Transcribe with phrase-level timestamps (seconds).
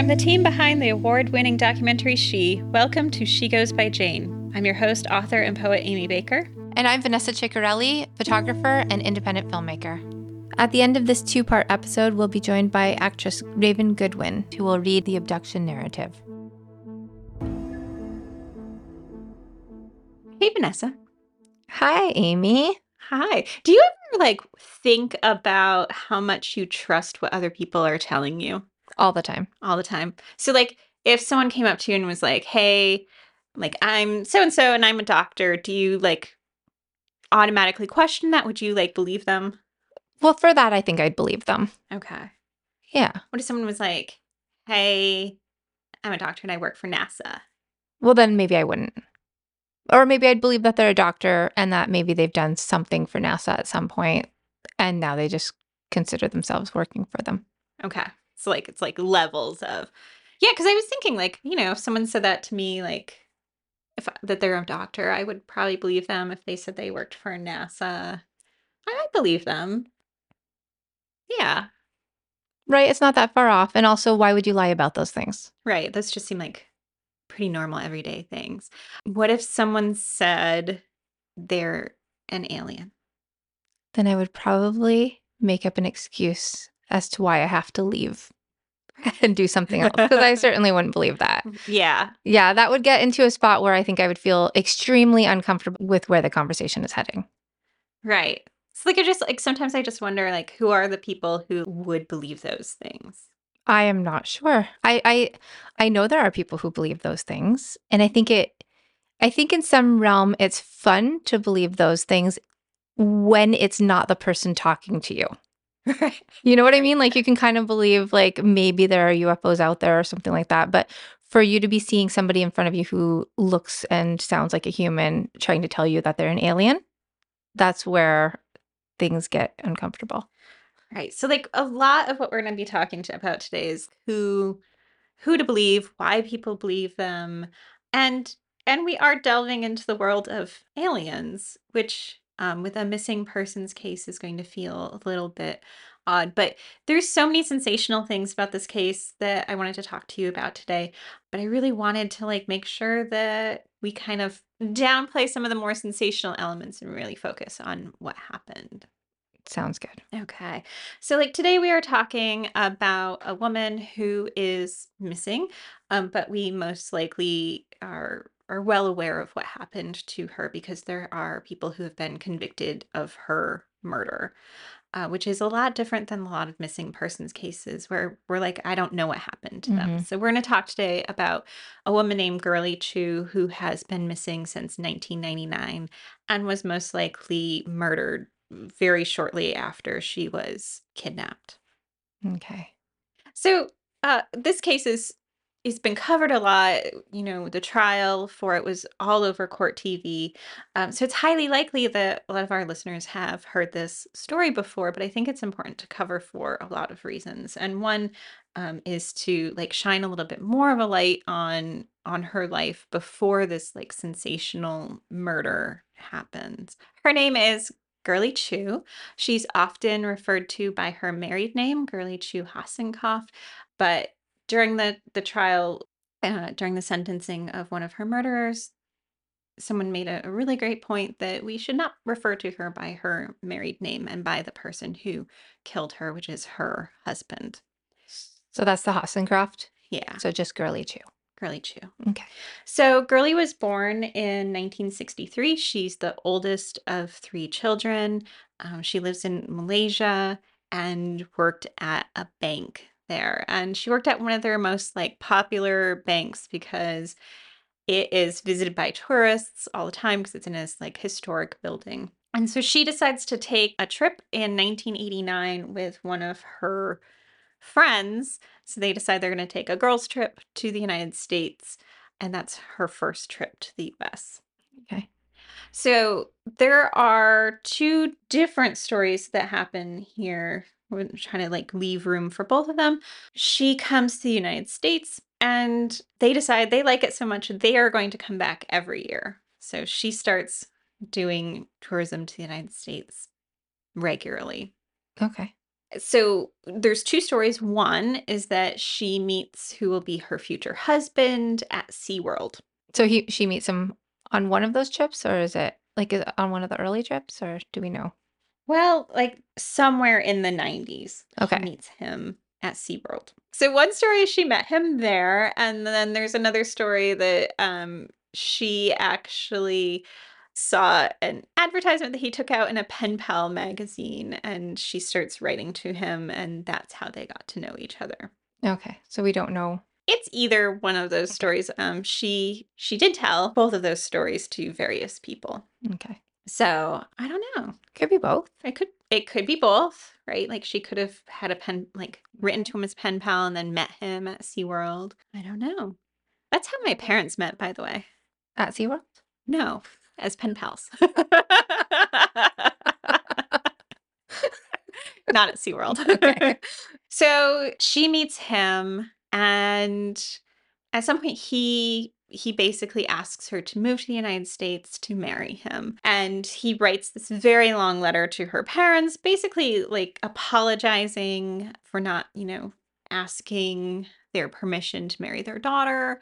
[0.00, 4.50] From the team behind the award winning documentary She, welcome to She Goes by Jane.
[4.54, 6.48] I'm your host, author, and poet Aimee Baker.
[6.74, 10.00] And I'm Vanessa Ciccarelli, photographer and independent filmmaker.
[10.56, 14.46] At the end of this two part episode, we'll be joined by actress Raven Goodwin,
[14.56, 16.16] who will read the abduction narrative.
[20.40, 20.94] Hey, Vanessa.
[21.68, 22.74] Hi, Amy.
[23.10, 23.44] Hi.
[23.64, 28.40] Do you ever like think about how much you trust what other people are telling
[28.40, 28.62] you?
[29.00, 29.48] All the time.
[29.62, 30.14] All the time.
[30.36, 33.06] So, like, if someone came up to you and was like, hey,
[33.56, 36.36] like, I'm so and so and I'm a doctor, do you like
[37.32, 38.44] automatically question that?
[38.44, 39.58] Would you like believe them?
[40.20, 41.70] Well, for that, I think I'd believe them.
[41.92, 42.30] Okay.
[42.92, 43.12] Yeah.
[43.30, 44.20] What if someone was like,
[44.66, 45.38] hey,
[46.04, 47.40] I'm a doctor and I work for NASA?
[48.02, 48.92] Well, then maybe I wouldn't.
[49.90, 53.18] Or maybe I'd believe that they're a doctor and that maybe they've done something for
[53.18, 54.28] NASA at some point
[54.78, 55.52] and now they just
[55.90, 57.46] consider themselves working for them.
[57.82, 58.04] Okay.
[58.40, 59.90] So like it's like levels of
[60.40, 63.28] Yeah, cuz I was thinking like, you know, if someone said that to me like
[63.96, 67.14] if that they're a doctor, I would probably believe them if they said they worked
[67.14, 68.22] for NASA.
[68.88, 69.86] I might believe them.
[71.38, 71.66] Yeah.
[72.66, 75.52] Right, it's not that far off and also why would you lie about those things?
[75.64, 75.92] Right.
[75.92, 76.66] Those just seem like
[77.28, 78.70] pretty normal everyday things.
[79.04, 80.82] What if someone said
[81.36, 81.96] they're
[82.28, 82.92] an alien?
[83.94, 88.30] Then I would probably make up an excuse as to why I have to leave
[89.22, 91.44] and do something else because I certainly wouldn't believe that.
[91.46, 92.10] Mm, yeah.
[92.24, 95.84] Yeah, that would get into a spot where I think I would feel extremely uncomfortable
[95.84, 97.26] with where the conversation is heading.
[98.04, 98.48] Right.
[98.72, 101.64] So like I just like sometimes I just wonder like who are the people who
[101.66, 103.26] would believe those things?
[103.66, 104.68] I am not sure.
[104.82, 105.30] I I
[105.78, 108.64] I know there are people who believe those things, and I think it
[109.20, 112.38] I think in some realm it's fun to believe those things
[112.96, 115.26] when it's not the person talking to you.
[116.42, 116.98] You know what I mean?
[116.98, 120.32] Like you can kind of believe like maybe there are UFOs out there or something
[120.32, 120.90] like that, but
[121.22, 124.66] for you to be seeing somebody in front of you who looks and sounds like
[124.66, 126.80] a human trying to tell you that they're an alien,
[127.54, 128.34] that's where
[128.98, 130.28] things get uncomfortable.
[130.92, 131.14] Right.
[131.14, 134.60] So like a lot of what we're going to be talking about today is who
[135.22, 137.46] who to believe, why people believe them,
[137.92, 138.34] and
[138.66, 143.72] and we are delving into the world of aliens, which um, with a missing persons
[143.72, 145.62] case is going to feel a little bit
[146.06, 146.34] odd.
[146.34, 146.56] But
[146.86, 150.28] there's so many sensational things about this case that I wanted to talk to you
[150.28, 150.92] about today.
[151.30, 155.50] But I really wanted to like make sure that we kind of downplay some of
[155.50, 158.86] the more sensational elements and really focus on what happened.
[159.46, 160.02] Sounds good.
[160.14, 160.62] Okay.
[161.00, 165.48] So, like today, we are talking about a woman who is missing,
[165.90, 170.82] um, but we most likely are are well aware of what happened to her because
[170.82, 174.34] there are people who have been convicted of her murder,
[174.94, 178.40] uh, which is a lot different than a lot of missing persons cases where we're
[178.40, 179.98] like, I don't know what happened to them.
[179.98, 180.04] Mhm.
[180.04, 181.46] So, we're going to talk today about
[181.86, 185.90] a woman named Girly Chew who has been missing since 1999
[186.28, 191.58] and was most likely murdered very shortly after she was kidnapped.
[192.26, 192.74] Okay.
[193.34, 193.68] So,
[194.02, 195.12] uh, this case is
[195.62, 196.82] it's been covered a lot.
[197.12, 200.32] You know, the trial for it was all over court TV.
[200.74, 204.50] Um, so it's highly likely that a lot of our listeners have heard this story
[204.50, 207.56] before, but I think it's important to cover for a lot of reasons.
[207.56, 208.10] And one
[208.56, 212.48] um, is to like shine a little bit more of a light on on her
[212.48, 216.78] life before this like sensational murder happens.
[217.04, 217.70] Her name is
[218.04, 218.84] Girly Chew.
[219.16, 223.28] She's often referred to by her married name, Girly Chew Hossencofft,
[223.78, 224.14] but
[224.50, 225.86] during the the trial,
[226.24, 228.72] uh, during the sentencing of one of her murderers,
[229.60, 232.98] someone made a, a really great point that we should not refer to her by
[233.00, 235.26] her married name and by the person who
[235.64, 237.60] killed her, which is her husband.
[238.50, 239.68] So that's the Hossencofft.
[239.90, 240.98] Yeah, So just Girly Chew.
[241.38, 241.80] Girly Chew.
[242.08, 242.24] Okay.
[242.64, 245.54] So Girly was born in 1963.
[245.54, 248.22] She's the oldest of three children.
[248.58, 250.40] Um, she lives in Malaysia
[250.72, 253.44] and worked at a bank there.
[253.48, 257.16] And she worked at one of their most like popular banks because
[257.86, 262.10] it is visited by tourists all the time because it's in this like historic building.
[262.32, 267.00] And so she decides to take a trip in 1989 with one of her
[267.58, 268.38] friends.
[268.64, 271.76] So they decide they're going to take a girls' trip to the United States.
[272.20, 274.40] And that's her first trip to the US.
[274.82, 275.08] Okay.
[275.72, 280.66] So there are two different stories that happen here.
[280.90, 283.00] We're trying to like leave room for both of them.
[283.34, 287.76] She comes to the United States and they decide they like it so much they
[287.76, 289.40] are going to come back every year.
[289.60, 290.66] So she starts
[291.08, 293.28] doing tourism to the United States
[293.94, 294.74] regularly.
[295.20, 295.54] Okay.
[295.98, 297.60] So there's two stories.
[297.60, 302.60] One is that she meets who will be her future husband at SeaWorld.
[302.94, 303.94] So he she meets him
[304.30, 307.42] on one of those trips, or is it like on one of the early trips,
[307.42, 308.12] or do we know?
[308.70, 311.56] Well, like somewhere in the 90s, Okay.
[311.58, 313.32] she meets him at SeaWorld.
[313.50, 318.06] So one story is she met him there, and then there's another story that um
[318.32, 320.04] she actually
[320.54, 325.42] saw an advertisement that he took out in a pen pal magazine and she starts
[325.42, 328.30] writing to him and that's how they got to know each other.
[328.64, 329.82] Okay, so we don't know.
[330.06, 331.34] It's either one of those Okay.
[331.34, 331.72] stories.
[331.76, 335.66] Um she she did tell both of those stories to various people.
[335.94, 337.74] Okay, So, I don't know.
[337.94, 338.50] could be both.
[338.64, 340.48] It could it could be both, right?
[340.48, 343.56] Like she could have had a pen like written to him as pen pal and
[343.56, 345.12] then met him at SeaWorld.
[345.34, 345.96] I don't know.
[346.52, 348.06] That's how my parents met, by the way.
[348.56, 349.00] At SeaWorld?
[349.46, 349.82] No,
[350.18, 350.88] as pen pals.
[355.32, 355.98] Not at SeaWorld.
[356.22, 356.58] Okay.
[357.08, 360.38] so she meets him and
[360.92, 365.14] at some point he he basically asks her to move to the United States to
[365.14, 365.98] marry him.
[366.04, 372.26] And he writes this very long letter to her parents, basically like apologizing for not,
[372.34, 372.72] you know,
[373.10, 376.20] asking their permission to marry their daughter.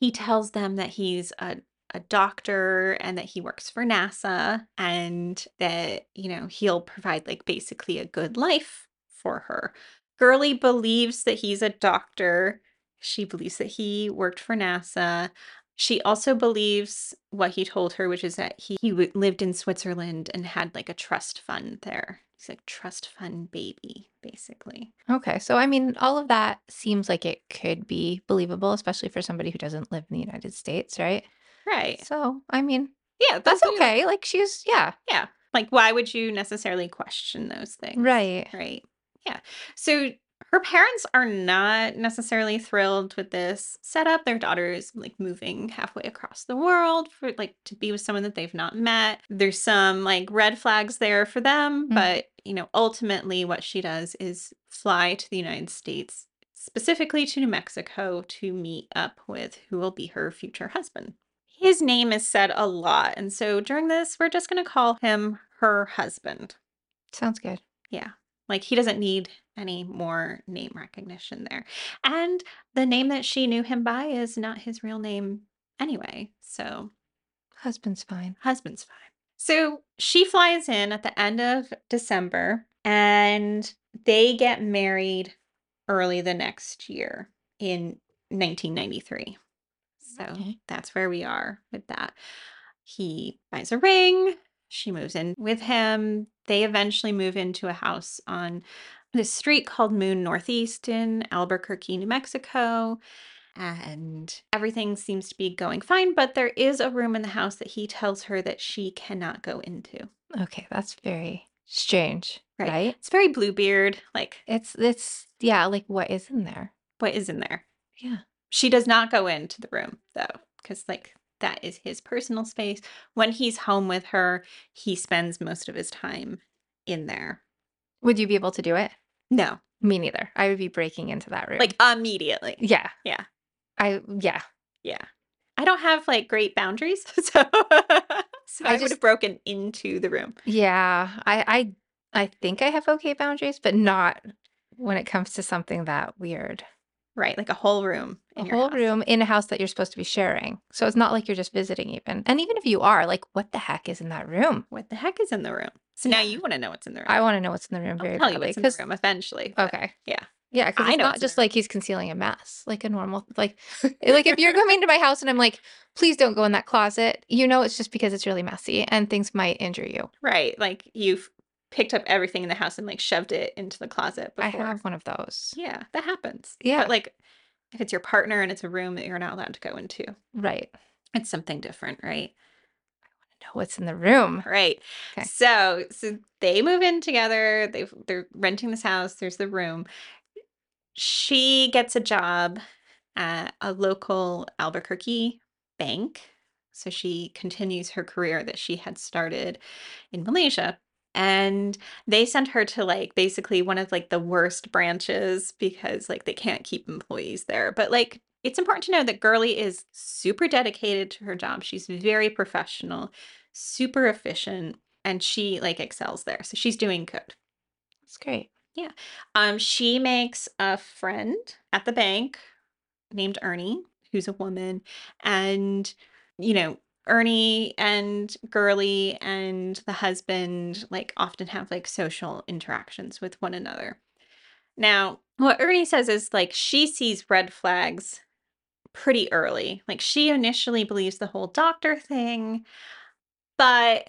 [0.00, 1.56] He tells them that he's a
[1.94, 7.44] a doctor and that he works for NASA and that, you know, he'll provide like
[7.44, 9.72] basically a good life for her.
[10.18, 12.60] Girly believes that he's a doctor.
[13.06, 15.30] She believes that he worked for NASA.
[15.76, 19.52] She also believes what he told her, which is that he, he w- lived in
[19.54, 22.20] Switzerland and had like a trust fund there.
[22.38, 24.92] He's like trust fund baby, basically.
[25.08, 29.22] Okay, so I mean, all of that seems like it could be believable, especially for
[29.22, 31.24] somebody who doesn't live in the United States, right?
[31.66, 32.04] Right.
[32.04, 32.90] So, I mean,
[33.30, 34.04] Yeah, that's okay.
[34.06, 35.26] Like she's, yeah, Yeah.
[35.54, 37.98] Like, why would you necessarily question those things?
[37.98, 38.46] right.
[38.52, 38.82] Right.
[39.26, 39.40] Yeah.
[39.74, 40.10] So
[40.52, 44.24] her parents are not necessarily thrilled with this setup.
[44.24, 48.22] Their daughter is like moving halfway across the world for like to be with someone
[48.22, 49.20] that they've not met.
[49.28, 51.94] There's some like red flags there for them, Mhm.
[51.94, 57.40] but you know, ultimately what she does is fly to the United States, specifically to
[57.40, 61.14] New Mexico to meet up with who will be her future husband.
[61.58, 64.96] His name is said a lot, and so during this we're just going to call
[65.02, 66.54] him her husband.
[67.12, 67.60] Sounds good.
[67.90, 68.10] Yeah.
[68.48, 71.64] Like he doesn't need any more name recognition there.
[72.04, 72.42] And
[72.74, 75.42] the name that she knew him by is not his real name
[75.80, 76.30] anyway.
[76.40, 76.90] So
[77.56, 78.36] Husband's fine.
[78.40, 78.96] husband's fine.
[79.38, 83.72] So she flies in at the end of December and
[84.04, 85.34] they get married
[85.88, 87.98] early the next year in
[88.30, 89.38] 1993.
[89.98, 90.58] So Okay.
[90.68, 92.12] that's where we are with that.
[92.82, 94.34] He buys a ring.
[94.68, 96.26] She moves in with him.
[96.46, 98.62] They eventually move into a house on
[99.16, 102.98] this street called Moon Northeast in Albuquerque, New Mexico.
[103.54, 107.56] And everything seems to be going fine, but there is a room in the house
[107.56, 110.08] that he tells her that she cannot go into.
[110.38, 112.68] Okay, that's very strange, Right.
[112.68, 112.94] right?
[112.98, 113.98] It's very Bluebeard.
[114.14, 116.72] Like, It's it's yeah, like what is in there?
[116.98, 117.64] what is in there?
[117.98, 118.18] Yeah.
[118.50, 120.26] She does not go into the room though,
[120.62, 122.80] because like that is his personal space.
[123.14, 126.40] When he's home with her, he spends most of his time
[126.86, 127.42] in there.
[128.02, 128.90] Would you be able to do it?
[129.30, 130.30] No, Me neither.
[130.36, 131.58] I would be breaking into that room.
[131.58, 132.56] like immediately.
[132.58, 132.88] yeah.
[133.04, 133.24] Yeah.
[133.78, 134.40] I yeah.
[134.82, 134.98] Yeah.
[135.58, 137.42] I don't have like great boundaries, so
[138.46, 140.34] so I, I would have broken into the room.
[140.44, 141.10] Yeah.
[141.26, 141.44] I
[142.12, 144.22] I I think I have okay boundaries, but not
[144.76, 146.64] when it comes to something that weird.
[147.18, 148.74] Right, like a whole room A whole house.
[148.74, 150.58] room in a house that you're supposed to be sharing.
[150.70, 152.22] So it's not like you're just visiting even.
[152.26, 154.66] And even if you are, like what the heck is in that room?
[154.68, 155.70] What the heck is in the room?
[155.96, 157.06] So now you want to know what's in the room.
[157.08, 158.74] I want to know what's in the room I'll very tell you what's in the
[158.78, 159.52] room eventually.
[159.56, 159.92] but- Okay.
[160.06, 160.20] yeah.
[160.52, 163.26] Yeah, because I it's know not just like he's concealing a mess, like a normal
[163.36, 165.60] like eh, like if you're coming to my house and I'm like,
[165.96, 169.10] please don't go in that closet, you know it's just because it's really messy and
[169.10, 170.08] things might injure you.
[170.22, 171.30] Right, like you've
[171.72, 174.62] picked up everything in the house and like shoved it into the closet before.
[174.62, 175.52] I have one of those.
[175.56, 176.56] Yeah, that happens.
[176.62, 176.82] Yeah.
[176.82, 177.14] But like
[177.72, 180.14] if it's your partner and it's a room that you're not allowed to go into,
[180.32, 180.70] Right.
[181.12, 182.30] it's something different, right?
[183.46, 184.42] Know what's in the room.
[184.44, 184.80] Right.
[185.16, 185.26] Okay.
[185.26, 187.68] So so they move in together.
[187.72, 189.14] They they're renting this house.
[189.14, 189.86] There's the room.
[190.94, 192.58] She gets a job
[193.14, 195.40] at a local Albuquerque
[195.78, 196.22] bank.
[196.72, 199.58] So she continues her career that she had started
[200.12, 200.78] in Malaysia.
[201.14, 206.24] And they send her to like basically one of like the worst branches because like
[206.24, 207.72] they can't keep employees there.
[207.72, 211.64] But like it's important to know that Girly is super dedicated to her job.
[211.64, 213.12] She's very professional,
[213.52, 216.42] super efficient, and she like excels there.
[216.42, 217.34] So she's doing good.
[218.02, 218.50] That's great.
[218.74, 218.90] Yeah.
[219.34, 221.36] Um, she makes a friend
[221.72, 222.38] at the bank
[223.12, 224.82] named Ernie, who's a woman,
[225.22, 225.92] and,
[226.38, 233.40] you know, Ernie and Girly and the husband, like, often have, like, social interactions with
[233.40, 233.98] one another.
[234.76, 238.20] Now, what Ernie says is, like, she sees red flags
[238.96, 239.82] pretty early.
[239.86, 242.64] Like, she initially believes the whole doctor thing,
[243.58, 244.08] but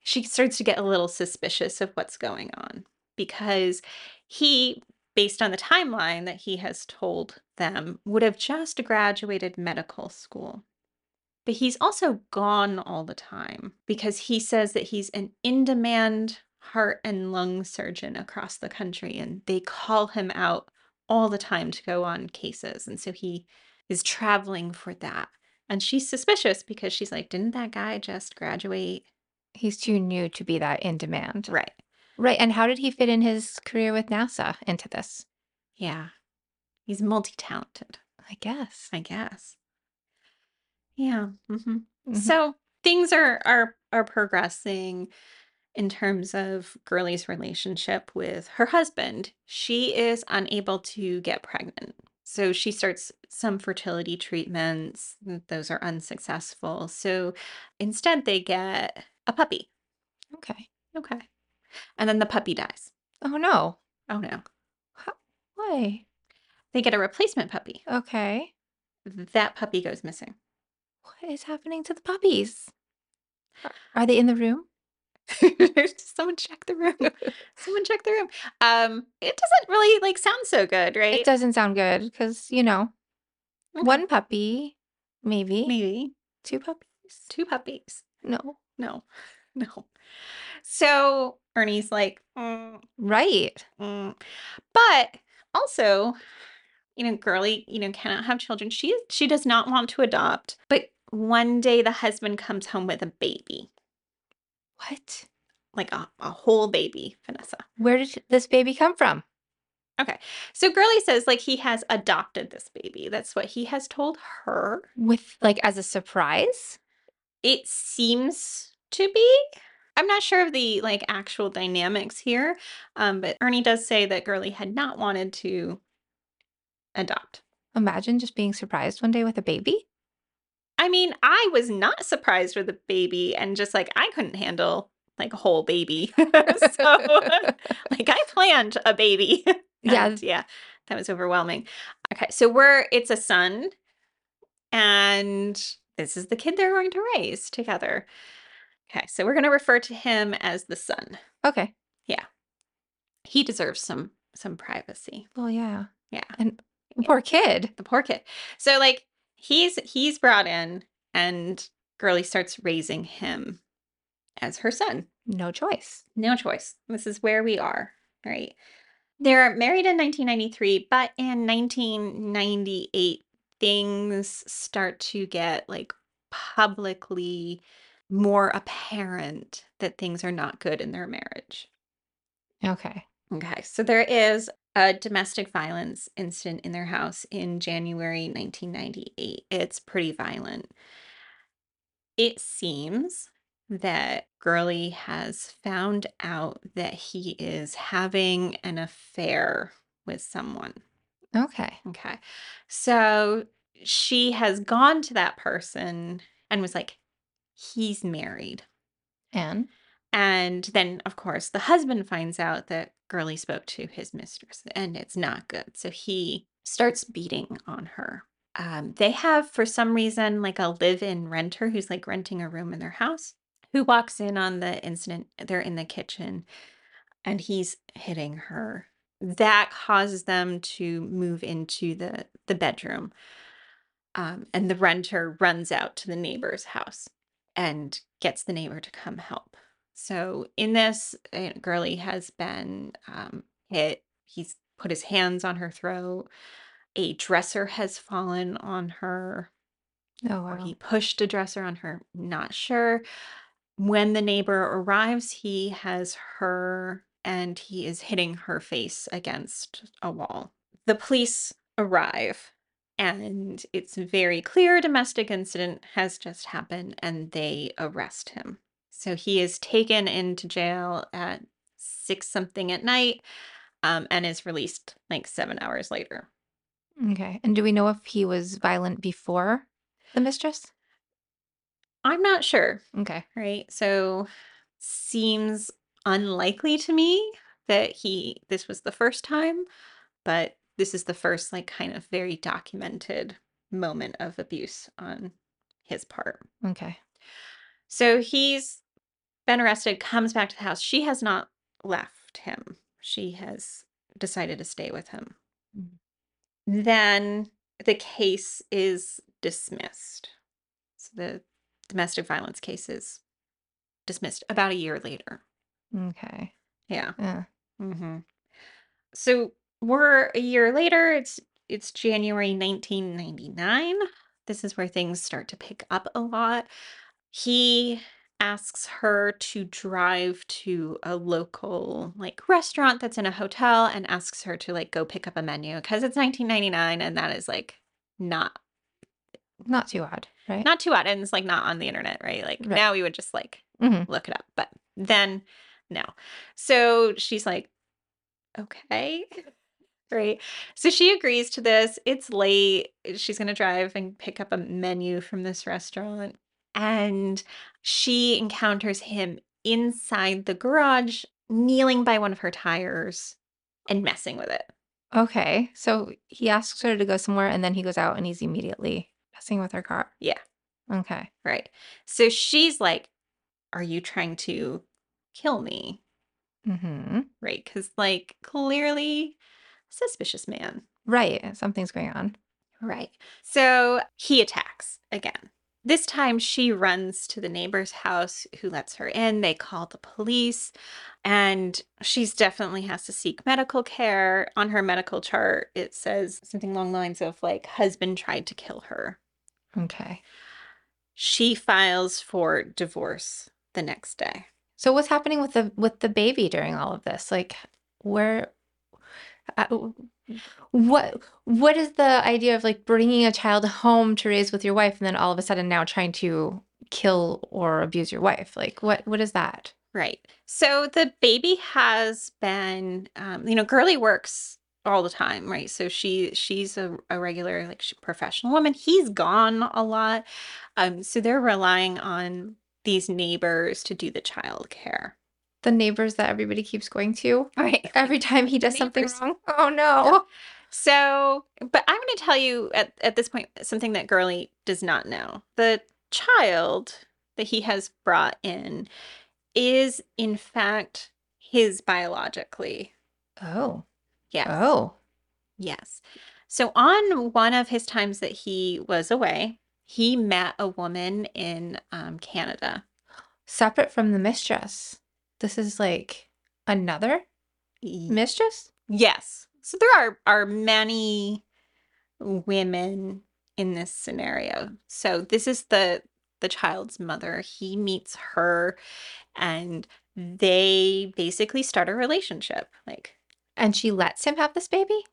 [0.00, 2.84] she starts to get a little suspicious of what's going on
[3.16, 3.80] because
[4.26, 4.82] he,
[5.14, 10.64] based on the timeline that he has told them, would have just graduated medical school.
[11.46, 16.40] But he's also gone all the time because he says that he's an in demand
[16.58, 20.70] heart and lung surgeon across the country and they call him out
[21.08, 22.88] all the time to go on cases.
[22.88, 23.46] And so he
[23.88, 25.28] is traveling for that.
[25.68, 29.04] And she's suspicious because she's like, didn't that guy just graduate?
[29.54, 31.48] He's too new to be that in demand.
[31.50, 31.70] Right.
[32.16, 32.38] Right.
[32.38, 35.26] And how did he fit in his career with NASA into this?
[35.76, 36.08] Yeah.
[36.84, 37.98] He's multi talented,
[38.28, 38.88] I guess.
[38.92, 39.56] I guess.
[40.96, 41.28] Yeah.
[41.48, 42.16] hmm Mhm.
[42.16, 45.08] So things are are are progressing
[45.74, 49.32] in terms of Girly's relationship with her husband.
[49.44, 51.94] She is unable to get pregnant.
[52.24, 55.16] So she starts some fertility treatments.
[55.48, 56.88] Those are unsuccessful.
[56.88, 57.34] So
[57.78, 59.70] instead they get a puppy.
[60.36, 60.68] Okay.
[60.96, 61.20] Okay.
[61.98, 62.90] And then the puppy dies.
[63.22, 63.78] Oh no.
[64.08, 64.40] Oh no.
[64.94, 65.12] How-
[65.54, 66.06] Why?
[66.72, 67.82] They get a replacement puppy.
[67.90, 68.54] Okay.
[69.04, 70.34] That puppy goes missing.
[71.02, 72.70] What is happening to the puppies?
[73.64, 74.64] Are- Are they in the room?
[75.96, 76.96] Someone check the room.
[77.56, 78.28] Someone check the room.
[78.60, 81.20] Um, it doesn't really like sound so good, right?
[81.20, 82.90] It doesn't sound good because, you know,
[83.76, 83.84] Okay.
[83.86, 84.76] one puppy,
[85.22, 85.66] maybe.
[85.66, 86.12] maybe
[86.44, 86.88] Two puppies?
[87.28, 88.02] two puppies.
[88.22, 88.58] No.
[88.78, 89.04] No,
[89.54, 89.84] no.
[90.62, 93.64] So Ernie's like, "Mm, Right.
[93.80, 94.14] mm."
[94.72, 95.16] but
[95.54, 96.14] also,
[96.96, 98.70] you know, girly, you know, cannot have children.
[98.70, 100.56] She she does not want to adopt.
[100.68, 103.70] But one day the husband comes home with a baby,
[104.88, 105.26] What?
[105.76, 107.58] like a, a whole baby, Vanessa.
[107.76, 109.22] Where did this baby come from?
[110.00, 110.18] Okay.
[110.52, 113.08] So Girly says like he has adopted this baby.
[113.08, 114.82] That's what he has told her.
[114.96, 116.78] With like as a surprise?
[117.42, 119.38] It seems to be.
[119.96, 122.56] I'm not sure of the like actual dynamics here.
[122.96, 125.80] Um, but Ernie does say that Girly had not wanted to
[126.96, 127.42] adopt.
[127.76, 129.86] Imagine just being surprised one day with a baby.
[130.84, 134.90] I mean, I was not surprised with the baby and just like I couldn't handle
[135.18, 136.12] like a whole baby.
[136.18, 136.26] so
[137.90, 139.44] like I planned a baby.
[139.86, 140.06] Yeah.
[140.06, 140.44] And, yeah.
[140.86, 141.68] That was overwhelming.
[142.10, 142.28] Okay.
[142.30, 143.68] So we're it's a son
[144.72, 145.62] and
[145.98, 148.06] this is the kid they're going to raise together.
[148.90, 149.04] Okay.
[149.06, 151.18] So we're going to refer to him as the son.
[151.44, 151.74] Okay.
[152.06, 152.24] Yeah.
[153.24, 155.28] He deserves some some privacy.
[155.36, 155.84] Well, yeah.
[156.10, 156.24] Yeah.
[156.38, 156.62] And
[157.04, 157.74] poor kid.
[157.76, 158.22] The poor kid.
[158.56, 159.04] So like
[159.44, 160.82] he's he's brought in
[161.12, 163.60] and Girly starts raising him
[164.40, 165.06] as her son.
[165.26, 166.04] No choice.
[166.16, 166.74] No choice.
[166.88, 167.92] This is where we are,
[168.24, 168.54] right?
[169.20, 173.24] They're married in 1993, but in 1998,
[173.60, 175.92] things start to get like
[176.30, 177.60] publicly
[178.10, 181.68] more apparent that things are not good in their marriage.
[182.64, 183.04] Okay.
[183.32, 189.44] Okay, so there is a domestic violence incident in their house in January 1998.
[189.50, 190.70] It's pretty violent.
[192.16, 193.30] It seems
[193.68, 199.72] that Girly has found out that he is having an affair
[200.06, 200.74] with someone.
[201.34, 201.72] Okay.
[201.88, 202.18] Okay.
[202.68, 203.46] So
[203.82, 206.98] she has gone to that person and was like,
[207.54, 208.62] he's married.
[209.32, 209.68] And
[210.14, 214.96] And then, of course, the husband finds out that Girly spoke to his mistress and
[214.96, 215.76] it's not good.
[215.76, 218.22] So he starts beating on her.
[218.54, 222.48] Um, they have, for some reason, like a live in renter who's like renting a
[222.48, 223.34] room in their house
[223.72, 225.26] who walks in on the incident.
[225.44, 226.44] They're in the kitchen
[227.24, 228.86] and he's hitting her.
[229.20, 233.12] That causes them to move into the, the bedroom.
[234.14, 237.08] Um, and the renter runs out to the neighbor's house
[237.56, 239.56] and gets the neighbor to come help.
[239.94, 244.02] So in this, uh, Girly has been um, hit.
[244.24, 246.28] He's put his hands on her throat.
[246.96, 249.50] A dresser has fallen on her,
[250.28, 250.64] oh or wow.
[250.64, 252.02] he pushed a dresser on her.
[252.14, 253.02] Not sure.
[253.76, 260.10] When the neighbor arrives, he has her and he is hitting her face against a
[260.10, 260.52] wall.
[260.86, 262.52] The police arrive
[262.98, 268.58] and it's very clear a domestic incident has just happened and they arrest him.
[268.96, 271.42] So he is taken into jail at
[271.76, 273.20] six something at night.
[273.82, 276.28] um, and is released like seven hours later.
[277.10, 277.38] Okay.
[277.44, 279.66] And do we know if he was violent before
[280.14, 280.66] the mistress?
[282.02, 283.24] I'm not sure, Okay.
[283.36, 283.70] right?
[283.70, 284.26] So
[284.78, 285.70] seems
[286.06, 287.30] unlikely to me
[287.68, 289.64] that he this was the first time,
[290.24, 293.36] but this is the first like kind of very documented
[293.70, 295.32] moment of abuse on
[295.82, 296.40] his part.
[296.64, 296.98] Okay.
[297.88, 298.80] So he's
[299.46, 300.80] been arrested, comes back to the house.
[300.80, 301.48] She has not
[301.82, 302.76] left him.
[303.00, 303.84] She has
[304.18, 305.36] decided to stay with him.
[305.76, 305.98] Mhm.
[306.66, 307.50] Then
[307.84, 310.30] the case is dismissed.
[310.96, 311.42] So the
[311.88, 313.20] domestic violence case is
[314.06, 315.44] dismissed about a year later.
[315.96, 316.54] Okay.
[316.88, 317.12] Yeah.
[317.18, 317.44] Yeah.
[317.78, 318.18] hmm
[319.14, 321.12] So we're a year later.
[321.12, 323.96] It's it's January 1999.
[324.46, 326.66] This is where things start to pick up a lot.
[327.30, 328.00] He
[328.44, 334.42] asks her to drive to a local like restaurant that's in a hotel and asks
[334.42, 337.76] her to like go pick up a menu because it's 1999 and that is like
[338.18, 338.58] not
[339.66, 340.64] Not too odd, right?
[340.64, 342.44] not too odd and it's like not on the internet, right?
[342.44, 342.76] Like Right.
[342.76, 344.06] now we would just like Mhm.
[344.08, 344.44] look it up.
[344.56, 345.42] But then
[345.88, 346.04] no.
[346.54, 347.70] So she's like,
[348.58, 349.24] okay.
[350.12, 350.40] Right.
[350.76, 351.98] So she agrees to this.
[352.04, 352.90] It's late.
[353.16, 356.36] She's going to drive and pick up a menu from this restaurant.
[356.74, 357.42] And
[357.86, 363.36] she encounters him inside the garage, kneeling by one of her tires
[363.90, 364.62] and messing with it.
[365.14, 365.68] Okay.
[365.74, 369.10] So he asks her to go somewhere and then he goes out and he's immediately
[369.34, 370.10] messing with her car.
[370.18, 370.38] Yeah.
[370.90, 371.30] Okay.
[371.44, 371.68] Right.
[372.06, 373.10] So she's like,
[373.74, 374.82] Are you trying to
[375.34, 376.00] kill me?
[376.66, 377.20] Mm-hmm.
[377.42, 377.62] Right.
[377.62, 379.36] Because, like, clearly,
[379.90, 380.84] suspicious man.
[381.04, 381.54] Right.
[381.54, 382.36] Something's going on.
[382.80, 383.10] Right.
[383.42, 385.50] So he attacks again.
[385.84, 389.42] This time she runs to the neighbor's house who lets her in.
[389.42, 390.72] They call the police
[391.24, 394.48] and she's definitely has to seek medical care.
[394.56, 398.54] On her medical chart, it says something along the lines of like husband tried to
[398.54, 399.18] kill her.
[399.76, 400.22] Okay.
[401.14, 404.46] She files for divorce the next day.
[404.76, 407.30] So what's happening with the with the baby during all of this?
[407.30, 407.56] Like
[408.00, 408.52] where
[409.56, 409.66] uh,
[410.70, 414.74] what what is the idea of like bringing a child home to raise with your
[414.74, 418.56] wife and then all of a sudden now trying to kill or abuse your wife?
[418.56, 419.72] Like what what is that?
[419.92, 420.18] Right.
[420.46, 425.70] So the baby has been, um, you know, Girly works all the time, right?
[425.70, 428.74] So she she's a, a regular like professional woman.
[428.74, 430.24] He's gone a lot,
[430.76, 435.16] um, so they're relying on these neighbors to do the child care.
[435.64, 437.90] The neighbors that everybody keeps going to Right.
[437.94, 439.34] every time he does something wrong.
[439.58, 440.26] Oh no.
[440.70, 444.82] So, but I'm going to tell you at at this point something that Girly does
[444.82, 445.42] not know.
[445.56, 446.98] The child
[447.36, 448.88] that he has brought in
[449.54, 452.92] is in fact his biologically.
[453.40, 453.84] Oh.
[454.32, 454.48] Yes.
[454.50, 454.94] Oh.
[455.58, 456.02] Yes.
[456.48, 461.80] So on one of his times that he was away, he met a woman in
[461.92, 462.84] um, Canada.
[463.46, 465.00] Separate from the mistress.
[465.40, 466.28] This is like
[466.66, 467.20] another
[467.82, 468.72] mistress?
[468.88, 469.46] Yes.
[469.62, 471.44] So there are are many
[472.20, 473.22] women
[473.56, 474.70] in this scenario.
[474.88, 476.02] So this is the
[476.40, 477.40] the child's mother.
[477.40, 478.76] He meets her
[479.36, 482.68] and they basically start a relationship.
[482.86, 483.14] Like
[483.56, 485.04] And she lets him have this baby?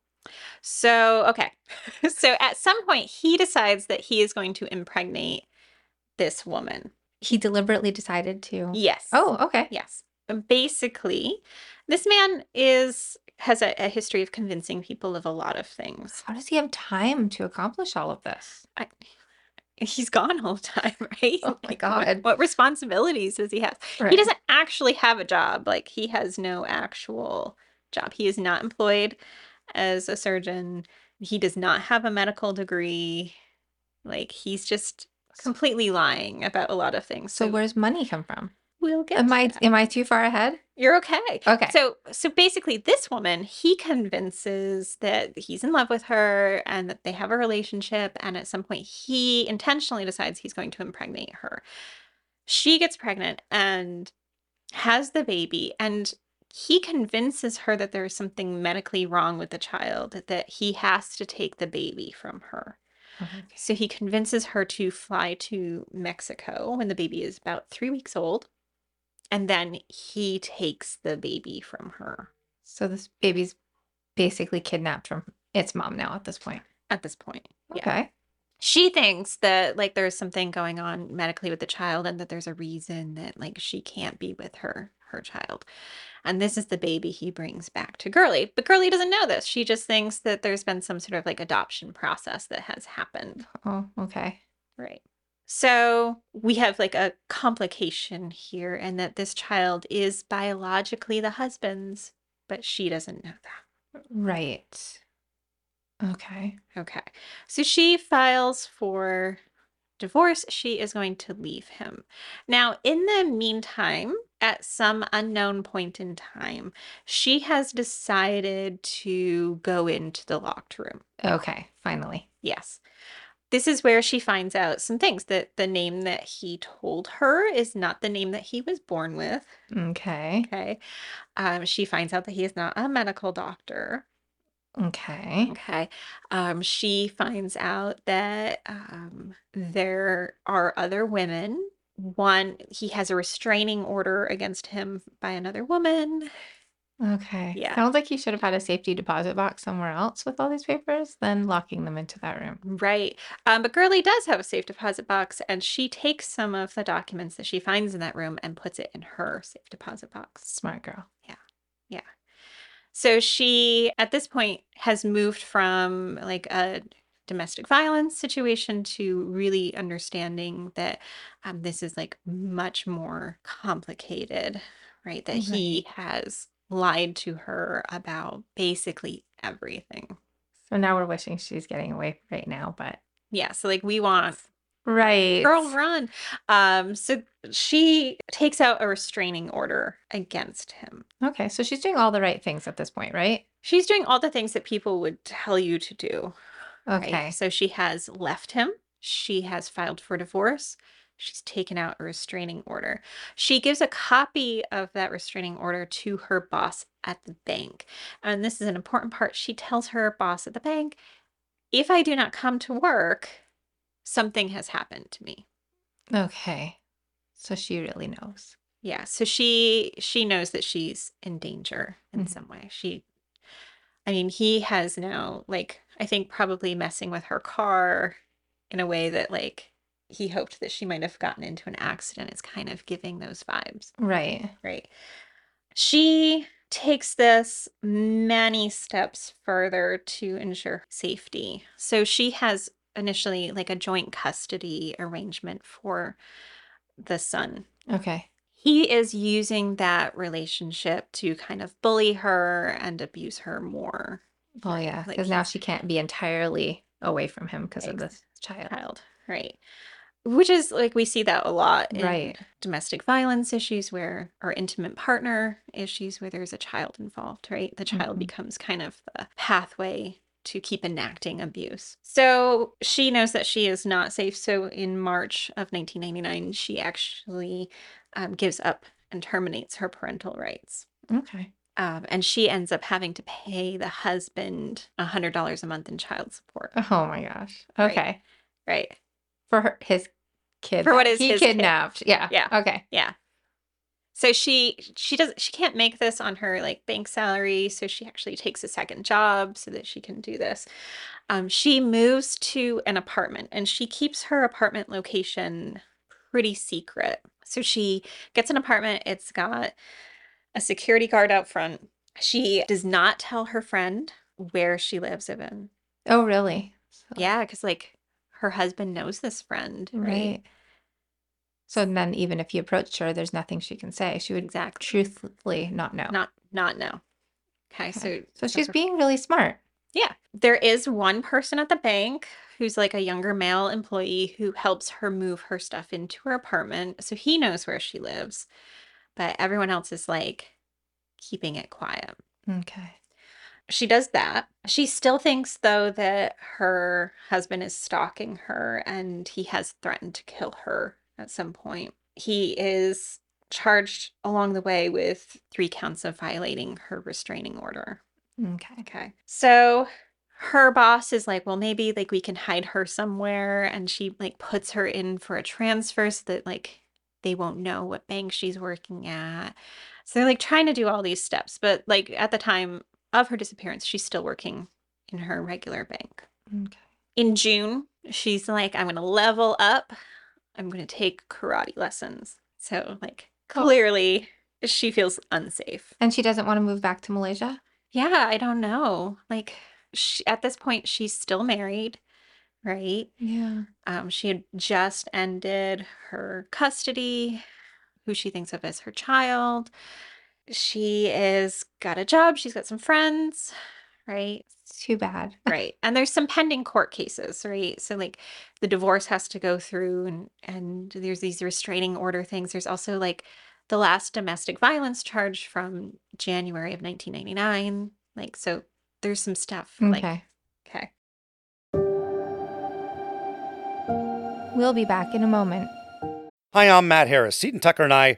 [0.61, 1.51] So, okay.
[2.09, 5.43] so at some point, he decides that he is going to impregnate
[6.17, 6.91] this woman.
[7.19, 8.71] He deliberately decided to.
[8.73, 9.07] Yes.
[9.11, 9.67] Oh, okay.
[9.71, 10.03] yes.
[10.33, 11.37] Basically,
[11.87, 16.23] this man is has a, a history of convincing people of a lot of things.
[16.27, 18.67] How does he have time to accomplish all of this?
[18.77, 18.87] I,
[19.77, 21.39] he's gone all the time, right?
[21.43, 22.19] Oh my Like, what- God.
[22.23, 23.77] What, responsibilities does he have?
[23.99, 24.11] Right.
[24.11, 25.67] He doesn't actually have a job.
[25.67, 27.57] Like he has no actual
[27.91, 28.13] job.
[28.13, 29.15] He is not employed
[29.73, 30.85] as a surgeon.
[31.19, 33.33] He does not have a medical degree.
[34.05, 35.07] Like he's just
[35.41, 37.33] completely lying about a lot of things.
[37.33, 38.51] So where's money come from?
[38.81, 39.63] We'll get Am I that.
[39.63, 40.59] am I too far ahead?
[40.75, 41.19] You're okay.
[41.45, 41.69] Okay.
[41.71, 47.03] So so basically this woman, he convinces that he's in love with her and that
[47.03, 51.35] they have a relationship and at some point he intentionally decides he's going to impregnate
[51.35, 51.61] her.
[52.45, 54.11] She gets pregnant and
[54.73, 56.13] has the baby and
[56.53, 61.25] he convinces her that there's something medically wrong with the child that he has to
[61.25, 62.77] take the baby from her.
[63.21, 63.43] Okay.
[63.55, 68.15] So he convinces her to fly to Mexico when the baby is about 3 weeks
[68.15, 68.47] old.
[69.31, 72.29] And then he takes the baby from her
[72.63, 73.55] So this baby's
[74.15, 76.61] basically kidnapped from its mom now at this point.
[76.89, 77.47] at this point.
[77.73, 77.81] Yeah.
[77.81, 78.11] Okay.
[78.59, 82.47] she thinks that like there's something going on medically with the child and that there's
[82.47, 85.65] a reason that like she can't be with her her child.
[86.23, 88.51] And this is the baby he brings back to Girly.
[88.55, 89.45] But Girly doesn't know this.
[89.45, 93.45] She just thinks that there's been some sort of like adoption process that has happened.
[93.65, 94.39] Oh, okay.
[94.77, 95.01] Right.
[95.53, 102.13] So we have like a complication here, and that this child is biologically the husband's,
[102.47, 104.03] but she doesn't know that.
[104.09, 104.99] Right.
[106.01, 106.57] Okay.
[106.77, 107.01] Okay.
[107.47, 109.39] So she files for
[109.99, 110.45] divorce.
[110.47, 112.05] She is going to leave him.
[112.47, 116.71] Now, in the meantime, at some unknown point in time,
[117.03, 121.01] she has decided to go into the locked room.
[121.25, 121.67] Okay.
[121.83, 122.29] Finally.
[122.41, 122.79] Yes.
[123.51, 127.47] This is where she finds out some things that the name that he told her
[127.47, 129.45] is not the name that he was born with.
[129.75, 130.45] Okay.
[130.47, 130.79] Okay.
[131.37, 134.07] Um, she finds out that he is not a medical doctor.
[134.79, 135.51] Okay.
[135.51, 135.89] Okay.
[136.31, 141.69] Um, she finds out that um, there are other women.
[141.97, 146.29] One, he has a restraining order against him by another woman.
[147.03, 147.53] Okay.
[147.57, 147.73] Yeah.
[147.75, 150.63] Sounds like he should have had a safety deposit box somewhere else with all these
[150.63, 152.59] papers, then locking them into that room.
[152.63, 153.17] Right.
[153.45, 156.83] Um, but Girly does have a safe deposit box, and she takes some of the
[156.83, 160.47] documents that she finds in that room and puts it in her safe deposit box.
[160.47, 161.05] Smart girl.
[161.27, 161.35] Yeah.
[161.89, 162.01] Yeah.
[162.91, 166.81] So she, at this point, has moved from like a
[167.25, 170.99] domestic violence situation to really understanding that
[171.45, 174.59] um, this is like much more complicated,
[175.05, 175.25] right?
[175.25, 180.17] That he has lied to her about basically everything.
[180.69, 183.51] So now we're wishing she's getting away right now, but Yeah.
[183.51, 184.37] So, like, we want
[184.85, 185.43] right.
[185.43, 186.09] girl run.
[186.49, 191.05] Um, so she takes out a restraining order against him.
[191.23, 193.45] Okay, so she's doing all the right things at this point, right?
[193.61, 196.33] She's doing all the things that people would tell you to do.
[196.87, 197.03] right?
[197.03, 197.31] Okay.
[197.31, 198.71] So she has left him.
[198.99, 200.77] She has filed for divorce.
[201.21, 203.01] She's taken out a restraining order.
[203.35, 207.85] She gives a copy of that restraining order to her boss at the bank.
[208.23, 209.35] And this is an important part.
[209.35, 210.97] She tells her boss at the bank,
[211.71, 213.29] if I do not come to work,
[214.05, 215.47] something has happened to me.
[216.13, 216.79] Okay.
[217.33, 218.57] So she really knows.
[218.83, 222.27] Yeah, so she she knows that she's in danger in Mhm.
[222.27, 222.67] some way.
[222.71, 223.05] She
[224.05, 228.15] I mean, he has now like I think probably messing with her car
[228.71, 229.70] in a way that like
[230.11, 232.31] he hoped that she might have gotten into an accident.
[232.31, 234.49] It's kind of giving those vibes, Right.
[234.63, 234.87] right?
[235.75, 241.65] She takes this many steps further to ensure safety.
[241.77, 246.17] So she has initially like a joint custody arrangement for
[246.97, 248.29] the son Okay.
[248.53, 254.21] he is using that relationship to kind of bully her and abuse her more
[254.63, 258.21] Oh yeah, like because now she can't be entirely away from him because of this
[258.39, 258.69] child.
[258.69, 259.57] child right
[260.23, 262.37] which is like we see that a lot in Right.
[262.61, 267.85] domestic violence issues where or intimate partner issues where there's a child involved right the
[267.85, 268.19] child Mhm.
[268.19, 273.85] becomes kind of the pathway to keep enacting abuse so she knows that she is
[273.85, 277.69] not safe so in march of 1999 she actually
[278.15, 281.51] um, gives up and terminates her parental rights Okay.
[281.77, 285.89] Um, and she ends up having to pay the husband a hundred dollars a month
[285.89, 286.71] in child support.
[286.75, 287.65] Oh my gosh.
[287.77, 287.91] Right.
[287.91, 288.21] Okay.
[288.67, 288.91] Right.
[289.51, 290.09] For her, his
[290.63, 290.83] kid.
[290.85, 291.47] For what is he his kid.
[291.57, 292.01] kidnapped.
[292.05, 292.27] Yeah.
[292.31, 292.47] Yeah.
[292.51, 292.85] Okay.
[292.89, 293.13] Yeah.
[294.13, 298.05] So she she does she can't make this on her like bank salary, so she
[298.05, 300.67] actually takes a second job so that she can do this.
[301.29, 305.81] Um, she moves to an apartment and she keeps her apartment location
[306.31, 307.21] pretty secret.
[307.45, 309.03] So she gets an apartment.
[309.05, 309.73] It's got
[310.55, 311.89] a security guard out front.
[312.19, 315.69] She does not tell her friend where she lives even.
[316.07, 316.73] Oh, really?
[316.91, 317.97] So- Yeah, because like
[318.41, 320.07] her husband knows this friend, right?
[320.07, 320.41] Right.
[321.67, 324.19] So then, even if he approached her, there's nothing she can say.
[324.19, 324.85] She would Exactly.
[324.85, 326.09] truthfully not know.
[326.11, 326.99] Not not know.
[327.73, 327.99] Okay, Okay.
[327.99, 329.57] so So she's her- being really smart.
[329.93, 330.13] yeah.
[330.33, 332.27] There is one person at the bank
[332.57, 337.03] who's like a younger male employee who helps her move her stuff into her apartment,
[337.03, 338.47] so he knows where she lives.
[339.15, 340.51] But everyone else is like
[341.17, 342.15] keeping it quiet.
[342.49, 342.95] Okay.
[343.71, 344.47] She does that.
[344.67, 350.23] She still thinks, though, that her husband is stalking her and he has threatened to
[350.23, 351.93] kill her at some point.
[352.15, 358.01] He is charged along the way with three counts of violating her restraining order.
[358.41, 358.75] Okay.
[358.79, 359.13] Okay.
[359.25, 359.87] So
[360.37, 363.63] her boss is like, well, maybe like we can hide her somewhere.
[363.63, 366.81] And she like puts her in for a transfer so that like
[367.23, 369.53] they won't know what bank she's working at.
[370.05, 371.59] So they're like trying to do all these steps.
[371.61, 372.81] But like at the time
[373.13, 374.67] of her disappearance, she's still working
[375.11, 376.23] in her regular bank.
[376.65, 376.77] Okay.
[377.15, 379.93] In June She's like, I'm gonna level up.
[380.57, 382.37] I'm gonna take karate lessons.
[382.57, 383.61] So like Oh.
[383.63, 384.29] clearly
[384.65, 385.93] she feels unsafe.
[385.99, 387.61] And she doesn't want to move back to Malaysia?
[387.91, 389.17] Yeah, I don't know.
[389.29, 389.53] Like
[389.93, 391.99] she, at this point, she's still married,
[392.63, 393.09] right?
[393.19, 393.63] Yeah.
[393.85, 397.43] Um, she had just ended her custody,
[398.07, 399.69] who she thinks of as her child.
[400.49, 402.37] She is got a job.
[402.37, 403.53] She's got some friends,
[404.07, 404.43] right?
[404.77, 405.35] Too bad.
[405.47, 405.75] Right.
[405.83, 407.79] And there's some pending court cases, right?
[407.81, 408.17] So like
[408.61, 412.51] the divorce has to go through and and there's these restraining order things.
[412.53, 413.23] There's also like
[413.67, 417.91] the last domestic violence charge from January of 1999.
[418.15, 418.63] Like so
[419.01, 420.23] there's some stuff like Okay.
[420.67, 420.91] okay.
[424.55, 425.69] We'll be back in a moment.
[426.53, 427.37] Hi, I'm Matt Harris.
[427.37, 428.17] Seton Tucker and I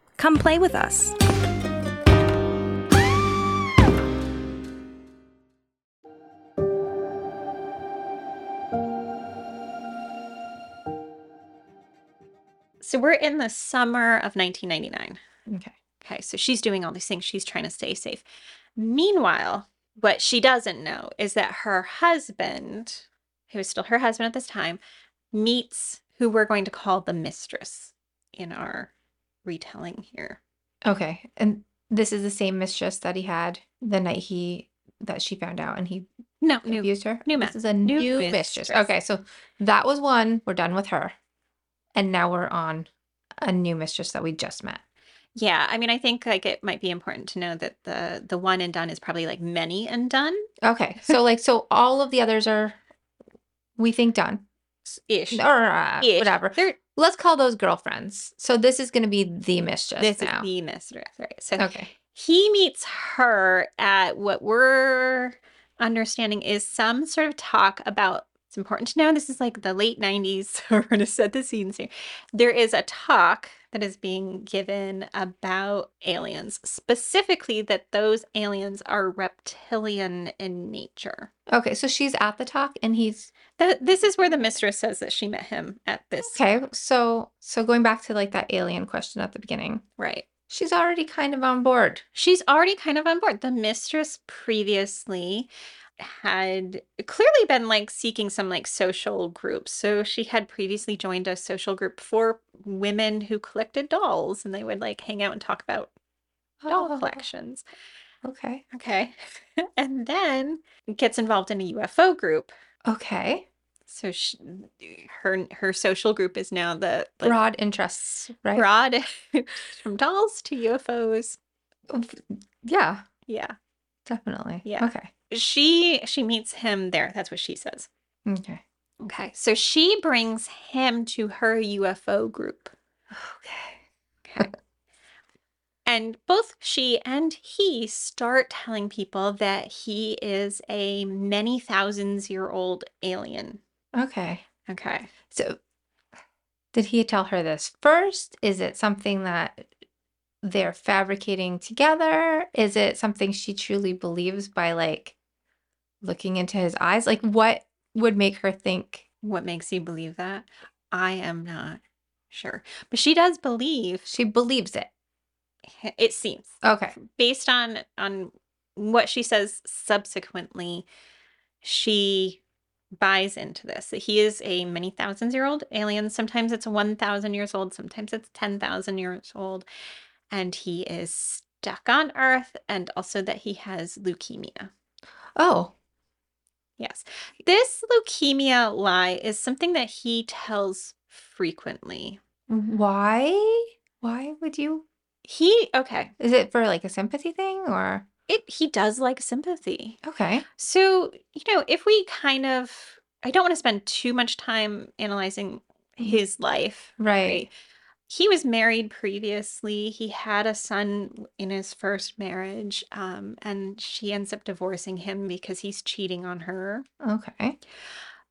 [0.21, 1.15] Come play with us.
[12.81, 15.17] So we're in the summer of 1999.
[15.55, 15.71] Okay.
[16.05, 17.25] Okay, so she's doing all these things.
[17.25, 18.23] She's trying to stay safe.
[18.77, 23.05] Meanwhile, what she doesn't know is that her husband,
[23.53, 24.77] who is still her husband at this time,
[25.33, 27.93] meets who we're going to call the mistress
[28.31, 28.91] in our
[29.45, 30.41] retelling here.
[30.85, 31.29] Okay.
[31.37, 34.69] And this is the same mistress that he had the night he
[35.01, 36.05] that she found out and he
[36.41, 36.79] No, new.
[36.79, 37.19] abused her.
[37.25, 38.69] new This ma- is a new new, mistress.
[38.69, 38.77] mistress.
[38.83, 39.23] Okay, so
[39.59, 40.41] that was one.
[40.45, 41.13] We're done with her.
[41.95, 42.87] And now we're on
[43.41, 44.79] a new mistress that we just met.
[45.33, 48.37] Yeah, I mean, I think like it might be important to know that the the
[48.37, 50.99] one and done is probably like many and done Okay.
[51.01, 52.73] So like so all of the others are
[53.77, 54.45] we think done.
[55.07, 55.39] ish.
[55.39, 56.19] Or uh, Ish.
[56.19, 56.51] whatever.
[56.55, 58.33] They're- Let's call those girlfriends.
[58.37, 60.37] So this is going to be the mistress this now.
[60.37, 61.41] is the mistress, right?
[61.41, 61.89] So okay.
[62.13, 62.83] he meets
[63.15, 65.33] her at what we're
[65.79, 69.73] understanding is some sort of talk about it's important to know this is like the
[69.73, 71.87] late 90s so we're going to set the scenes here
[72.33, 79.09] there is a talk that is being given about aliens specifically that those aliens are
[79.11, 84.29] reptilian in nature Okay, so she's at the talk and he's that this is where
[84.29, 86.65] the mistress says that she met him at this okay.
[86.71, 89.81] So so going back to like that alien question at the beginning.
[89.97, 92.01] right She's already kind of on board.
[92.11, 93.39] she's already kind of on board.
[93.39, 95.49] The mistress previously
[96.01, 99.71] had clearly been like seeking some like social groups.
[99.71, 104.63] So she had previously joined a social group for women who collected dolls and they
[104.63, 105.89] would like hang out and talk about
[106.63, 107.63] doll Oh, collections.
[108.25, 108.65] Okay.
[108.75, 109.13] Okay.
[109.77, 110.59] and then
[110.95, 112.51] gets involved in a UFO group.
[112.87, 113.47] Okay.
[113.85, 114.37] So she,
[115.21, 118.57] her her social group is now the like, Broad interests, right?
[118.57, 118.95] broad
[119.83, 121.37] from dolls to UFOs.
[122.63, 123.47] Yeah, Yeah.
[124.05, 124.61] definitely.
[124.63, 124.85] Yeah.
[124.85, 125.09] Okay.
[125.33, 127.11] She she meets him there.
[127.13, 127.89] That's what she says.
[128.27, 128.61] Okay.
[129.03, 129.31] Okay.
[129.33, 132.69] So she brings him to her UFO group.
[133.39, 134.39] Okay.
[134.39, 134.51] Okay.
[135.85, 142.49] and both she and he start telling people that he is a many thousands year
[142.49, 143.59] old alien.
[143.97, 144.41] Okay.
[144.69, 145.09] Okay.
[145.29, 145.57] So
[146.73, 148.37] did he tell her this first?
[148.41, 149.65] Is it something that
[150.41, 152.45] they're fabricating together?
[152.53, 155.15] Is it something she truly believes by like
[156.01, 157.07] looking into his eyes?
[157.07, 157.63] Like what
[157.95, 160.45] would make her think What makes you believe that?
[160.91, 161.79] I am not
[162.29, 162.63] sure.
[162.89, 164.87] But she does believe she believes it?
[165.97, 166.91] it seems Okay.
[167.17, 168.31] based on on
[168.75, 170.85] what she says subsequently,
[171.61, 172.41] she
[172.99, 173.87] buys into this.
[173.87, 176.09] That he is a many thousands year old alien.
[176.09, 179.65] Sometimes it's 1,000 years old, sometimes it's 10,000 years old.
[180.31, 181.13] And he is
[181.61, 184.69] stuck on Earth, and also that he has leukemia.
[185.35, 185.73] Oh,
[186.81, 187.03] Yes.
[187.45, 192.19] This leukemia lie is something that he tells frequently.
[192.47, 193.65] why?
[193.99, 194.85] Why would you?
[195.23, 198.07] He, okay, Is it for like a sympathy thing or?
[198.31, 199.99] it he does like sympathy.
[200.07, 200.43] Okay.
[200.55, 202.71] So, you know, if we kind of
[203.23, 206.03] I don't want to spend too much time analyzing mm-hmm.
[206.03, 206.93] his life.
[206.97, 207.49] Right.
[208.13, 209.89] He was married previously.
[209.89, 215.29] He had a son in his first marriage, um, and she ends up divorcing him
[215.29, 216.83] because he's cheating on her.
[217.07, 217.57] Okay.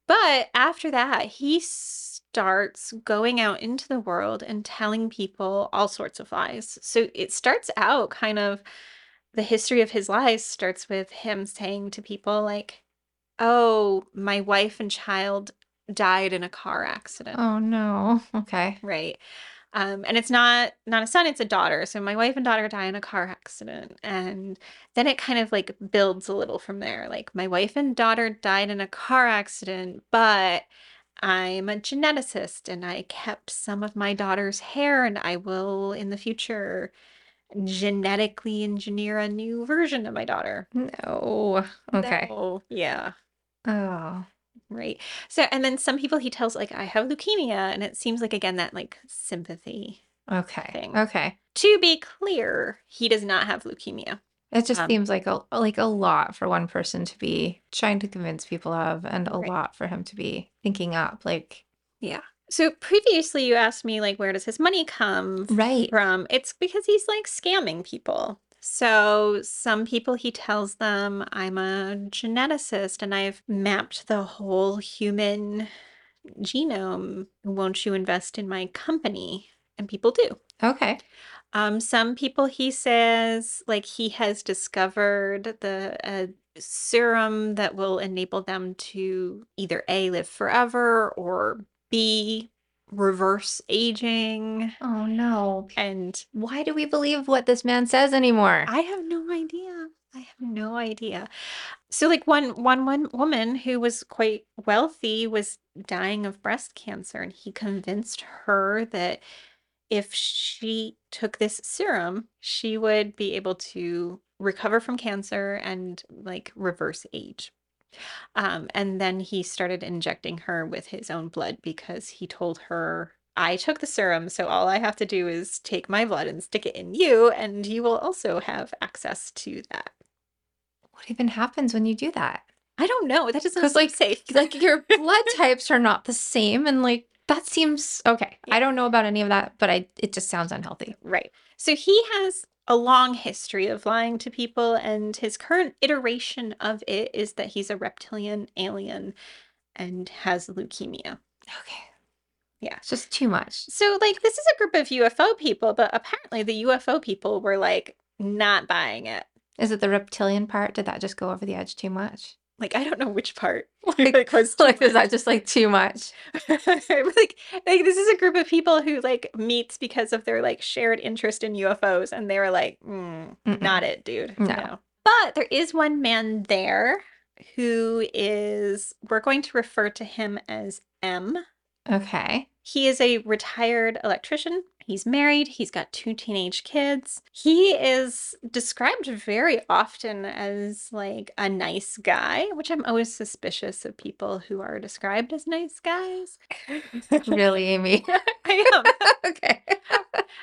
[0.06, 6.20] But after that, he starts going out into the world and telling people all sorts
[6.20, 6.78] of lies.
[6.82, 8.62] So it starts out kind of
[9.32, 12.82] the history of his lies starts with him saying to people, like,
[13.38, 15.52] Oh, my wife and child
[15.90, 17.38] died in a car accident.
[17.38, 18.20] Oh no.
[18.34, 18.76] Okay.
[18.82, 19.16] Right.
[19.72, 21.87] Um, and it's not not a son, it's a daughter.
[21.87, 23.98] So my wife and daughter die in a car accident.
[24.02, 24.59] And
[24.94, 27.09] then it kind of like builds a little from there.
[27.09, 30.64] Like my wife and daughter died in a car accident, but
[31.22, 36.11] I'm a geneticist and I kept some of my daughter's hair and I will in
[36.11, 36.92] the future
[37.64, 40.68] genetically engineer a new version of my daughter.
[40.74, 41.64] No.
[41.92, 42.26] Okay.
[42.30, 42.62] No.
[42.68, 43.12] Yeah.
[43.66, 44.24] Oh.
[44.70, 45.00] Right.
[45.28, 47.50] So, and then some people he tells, like, I have leukemia.
[47.74, 50.00] And it seems like, again, that like sympathy.
[50.30, 50.70] Okay.
[50.72, 50.96] Thing.
[50.96, 51.38] Okay.
[51.56, 54.20] To be clear, he does not have leukemia.
[54.52, 57.98] It just Um, seems like a like a lot for one person to be trying
[58.00, 59.48] to convince people of, and a Right.
[59.48, 61.24] lot for him to be thinking up.
[61.24, 61.64] Like,
[62.00, 62.20] Yeah.
[62.48, 65.88] So previously you asked me, like, where does his money come right.
[65.88, 66.26] from?
[66.30, 68.40] It's because he's like scamming people.
[68.60, 75.66] So some people he tells them, I'm a geneticist and I've mapped the whole human
[76.40, 77.26] genome.
[77.42, 79.48] Won't you invest in my company?
[79.78, 80.38] And people do.
[80.62, 80.98] Okay.
[81.54, 86.26] Um, some people he says like he has discovered the uh,
[86.58, 92.50] serum that will enable them to either A live forever or B
[92.90, 94.72] reverse aging.
[94.81, 95.68] Oh no.
[95.76, 98.64] And Why do we believe what this man says anymore?
[98.68, 99.88] I have no idea.
[100.14, 101.29] I have no idea.
[101.90, 107.18] So like one one one woman who was quite wealthy was dying of breast cancer
[107.18, 109.20] and he convinced her that
[109.88, 116.53] if she took this serum, she would be able to recover from cancer and like
[116.57, 117.53] reverse age.
[118.35, 123.12] Um, and then he started injecting her with his own blood because he told her,
[123.37, 126.42] I took the serum, so all I have to do is take my blood and
[126.42, 129.90] stick it in you, and you will also have access to that.
[130.92, 132.42] what even happens when you do that?
[132.76, 133.31] I don't know.
[133.31, 134.22] That doesn't seem like- safe.
[134.35, 138.38] Like your blood types are not the same, and like that seems okay.
[138.50, 140.96] I don't know about any of that, but I it just sounds unhealthy.
[141.03, 141.31] Right.
[141.57, 146.85] So he has a long history of lying to people, and his current iteration of
[146.87, 149.12] it is that he's a reptilian alien
[149.74, 151.18] and has leukemia.
[151.62, 151.83] Okay.
[152.61, 152.76] Yeah.
[152.76, 153.54] It's just too much.
[153.66, 157.59] So, like, this is a group of UFO people, but apparently the UFO people were
[157.59, 159.24] like not buying it.
[159.59, 160.74] Is it the reptilian part?
[160.74, 162.37] Did that just go over the edge too much?
[162.60, 163.68] Like, I don't know which part.
[163.98, 166.12] Like- Like, was Like, is that just like too much?
[166.48, 170.62] like, like this is a group of people who like meets because of their like
[170.62, 174.38] shared interest in UFOs, and they were like, mm, not it, dude.
[174.38, 174.78] No.
[175.04, 177.02] But there is one man there
[177.56, 181.38] who is, we're going to refer to him as M.
[181.90, 182.48] Okay.
[182.62, 184.62] He is a retired electrician.
[184.90, 185.46] He's married.
[185.46, 187.22] He's got two teenage kids.
[187.31, 193.96] He is described very often as like a nice guy, which I'm always suspicious of
[193.96, 196.40] people who are described as nice guys.
[197.29, 198.05] Really, Aimee?
[198.44, 198.85] I am.
[199.31, 199.62] okay.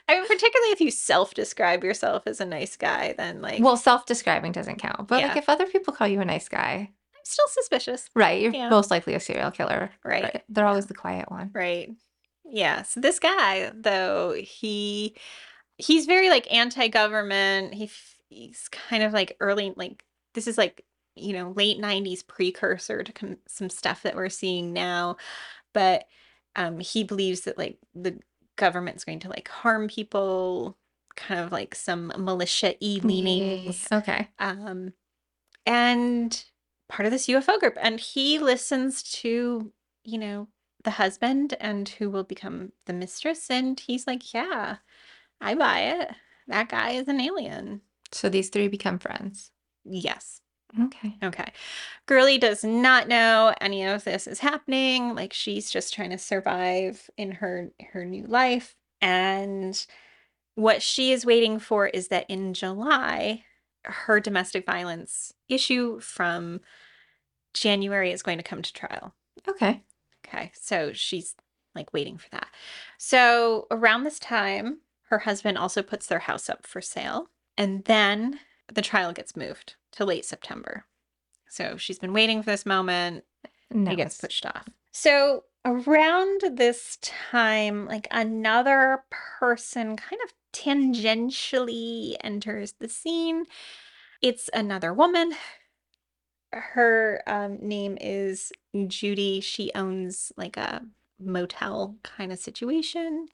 [0.07, 4.53] I mean, particularly if you self-describe yourself as a nice guy, then like Well, self-describing
[4.53, 5.09] doesn't count.
[5.09, 8.53] But like if other people call you a nice guy, I'm still suspicious, right, you're
[8.53, 8.69] Yeah.
[8.69, 9.91] most likely a serial killer.
[10.05, 10.41] right?
[10.47, 11.51] They're always the quiet one.
[11.53, 11.89] Right.
[12.49, 12.83] Yeah.
[12.83, 15.15] So this guy, though, he
[15.77, 17.73] he's very like anti-government.
[17.73, 20.83] He f- he's kind of like early like this is like
[21.15, 25.15] you know late 90s precursor to com- some stuff that we're seeing now
[25.73, 26.03] but
[26.55, 28.19] um he believes that like the
[28.55, 30.77] government's going to like harm people
[31.15, 34.27] kind of like some militia e leanings Okay.
[34.39, 34.93] um,
[35.65, 36.43] and
[36.89, 37.77] part of this UFO group.
[37.81, 39.71] And he listens to,
[40.03, 40.47] you know,
[40.87, 43.49] the husband and who will become the mistress.
[43.49, 44.77] And he's like, yeah,
[45.41, 46.11] I buy it.
[46.47, 47.81] That guy is an alien.
[48.13, 49.51] So these three become friends.
[49.83, 50.39] Yes.
[50.81, 51.17] Okay.
[51.21, 51.51] Okay.
[52.05, 55.13] Girly does not know any of this is happening.
[55.13, 59.85] Like she's just trying to survive in her her new life and
[60.55, 63.43] what she is waiting for is that in July
[63.83, 66.61] her domestic violence issue from
[67.53, 69.13] January is going to come to trial.
[69.49, 69.83] Okay.
[70.27, 70.51] Okay.
[70.59, 71.35] So she's
[71.75, 72.47] like waiting for that.
[72.97, 77.29] So around this time, her husband also puts their house up for sale.
[77.57, 78.39] And then
[78.71, 80.85] the trial gets moved to late September.
[81.49, 83.23] So she's been waiting for this moment.
[83.71, 83.91] No.
[83.91, 84.67] It gets pushed off.
[84.91, 89.03] So around this time, like another
[89.39, 93.45] person kind of tangentially enters the scene.
[94.21, 95.33] It's another woman.
[96.53, 98.51] Her um, name is
[98.87, 99.41] Judy.
[99.41, 100.81] She owns like a
[101.19, 103.27] motel kind of situation.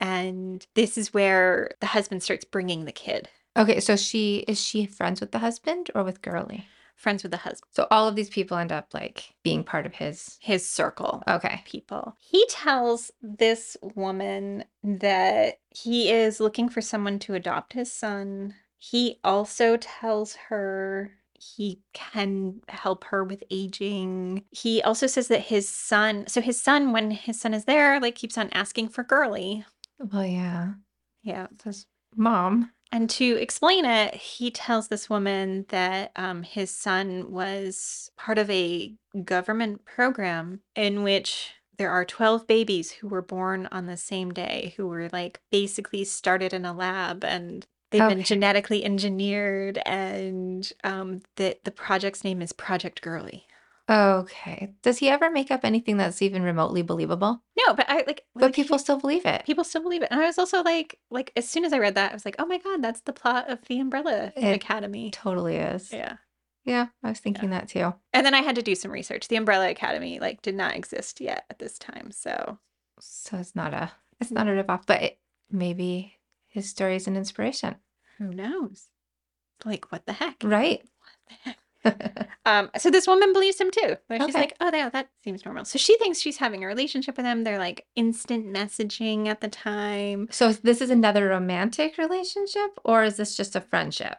[0.00, 4.84] And this is where the husband starts bringing the kid, Okay, so she is she
[4.84, 6.66] friends with the husband or with Girly?
[6.96, 9.94] friends with the husband, So all of these people end up like being part of
[9.94, 10.38] his.
[10.40, 11.22] his circle.
[11.28, 11.62] Okay.
[11.64, 12.16] people.
[12.20, 18.54] He tells this woman that he is looking for someone to adopt his son.
[18.78, 24.44] He also tells her he can help her with aging.
[24.50, 28.14] He also says that his son, so his son, when his son is there, like
[28.14, 29.64] keeps on asking for girly.
[29.98, 30.74] Well, yeah.
[31.22, 31.46] Yeah.
[31.62, 32.70] Says mom.
[32.92, 38.48] And to explain it, he tells this woman that um, his son was part of
[38.50, 44.32] a government program in which there are 12 babies who were born on the same
[44.32, 47.66] day, who were like basically started in a lab and
[47.98, 49.78] they've been genetically engineered.
[49.86, 53.46] And um, the, the project's name is Project Girly.
[53.88, 54.72] Okay.
[54.82, 57.42] Does he ever make up anything that's even remotely believable?
[57.66, 59.44] No, but I like, But like, people still believe it.
[59.44, 60.08] people still believe it.
[60.10, 62.36] And I was also like, like as soon as I read that, I was like,
[62.38, 65.10] oh my God, that's the plot of the Umbrella It Academy.
[65.10, 65.92] Totally is.
[65.92, 66.16] Yeah.
[66.64, 67.92] Yeah, I was thinking that too.
[68.14, 69.28] And then I had to do some research.
[69.28, 72.10] The Umbrella Academy like did not exist yet at this time.
[72.10, 72.58] So
[73.00, 75.18] So it's not a it's not a ripoff, but it,
[75.50, 76.14] maybe
[76.48, 77.74] his story is an inspiration,
[78.24, 78.88] who knows?
[79.64, 80.36] Like what the heck?
[80.44, 80.80] right?
[80.82, 82.28] What the heck?
[82.46, 83.96] Um, so this woman believes him too.
[84.06, 84.38] Where she's Okay.
[84.38, 85.64] like, oh, yeah, that seems normal.
[85.66, 87.44] So she thinks she's having a relationship with him.
[87.44, 90.28] They're like instant messaging at the time.
[90.30, 94.16] so this is another romantic relationship, or is this just a friendship?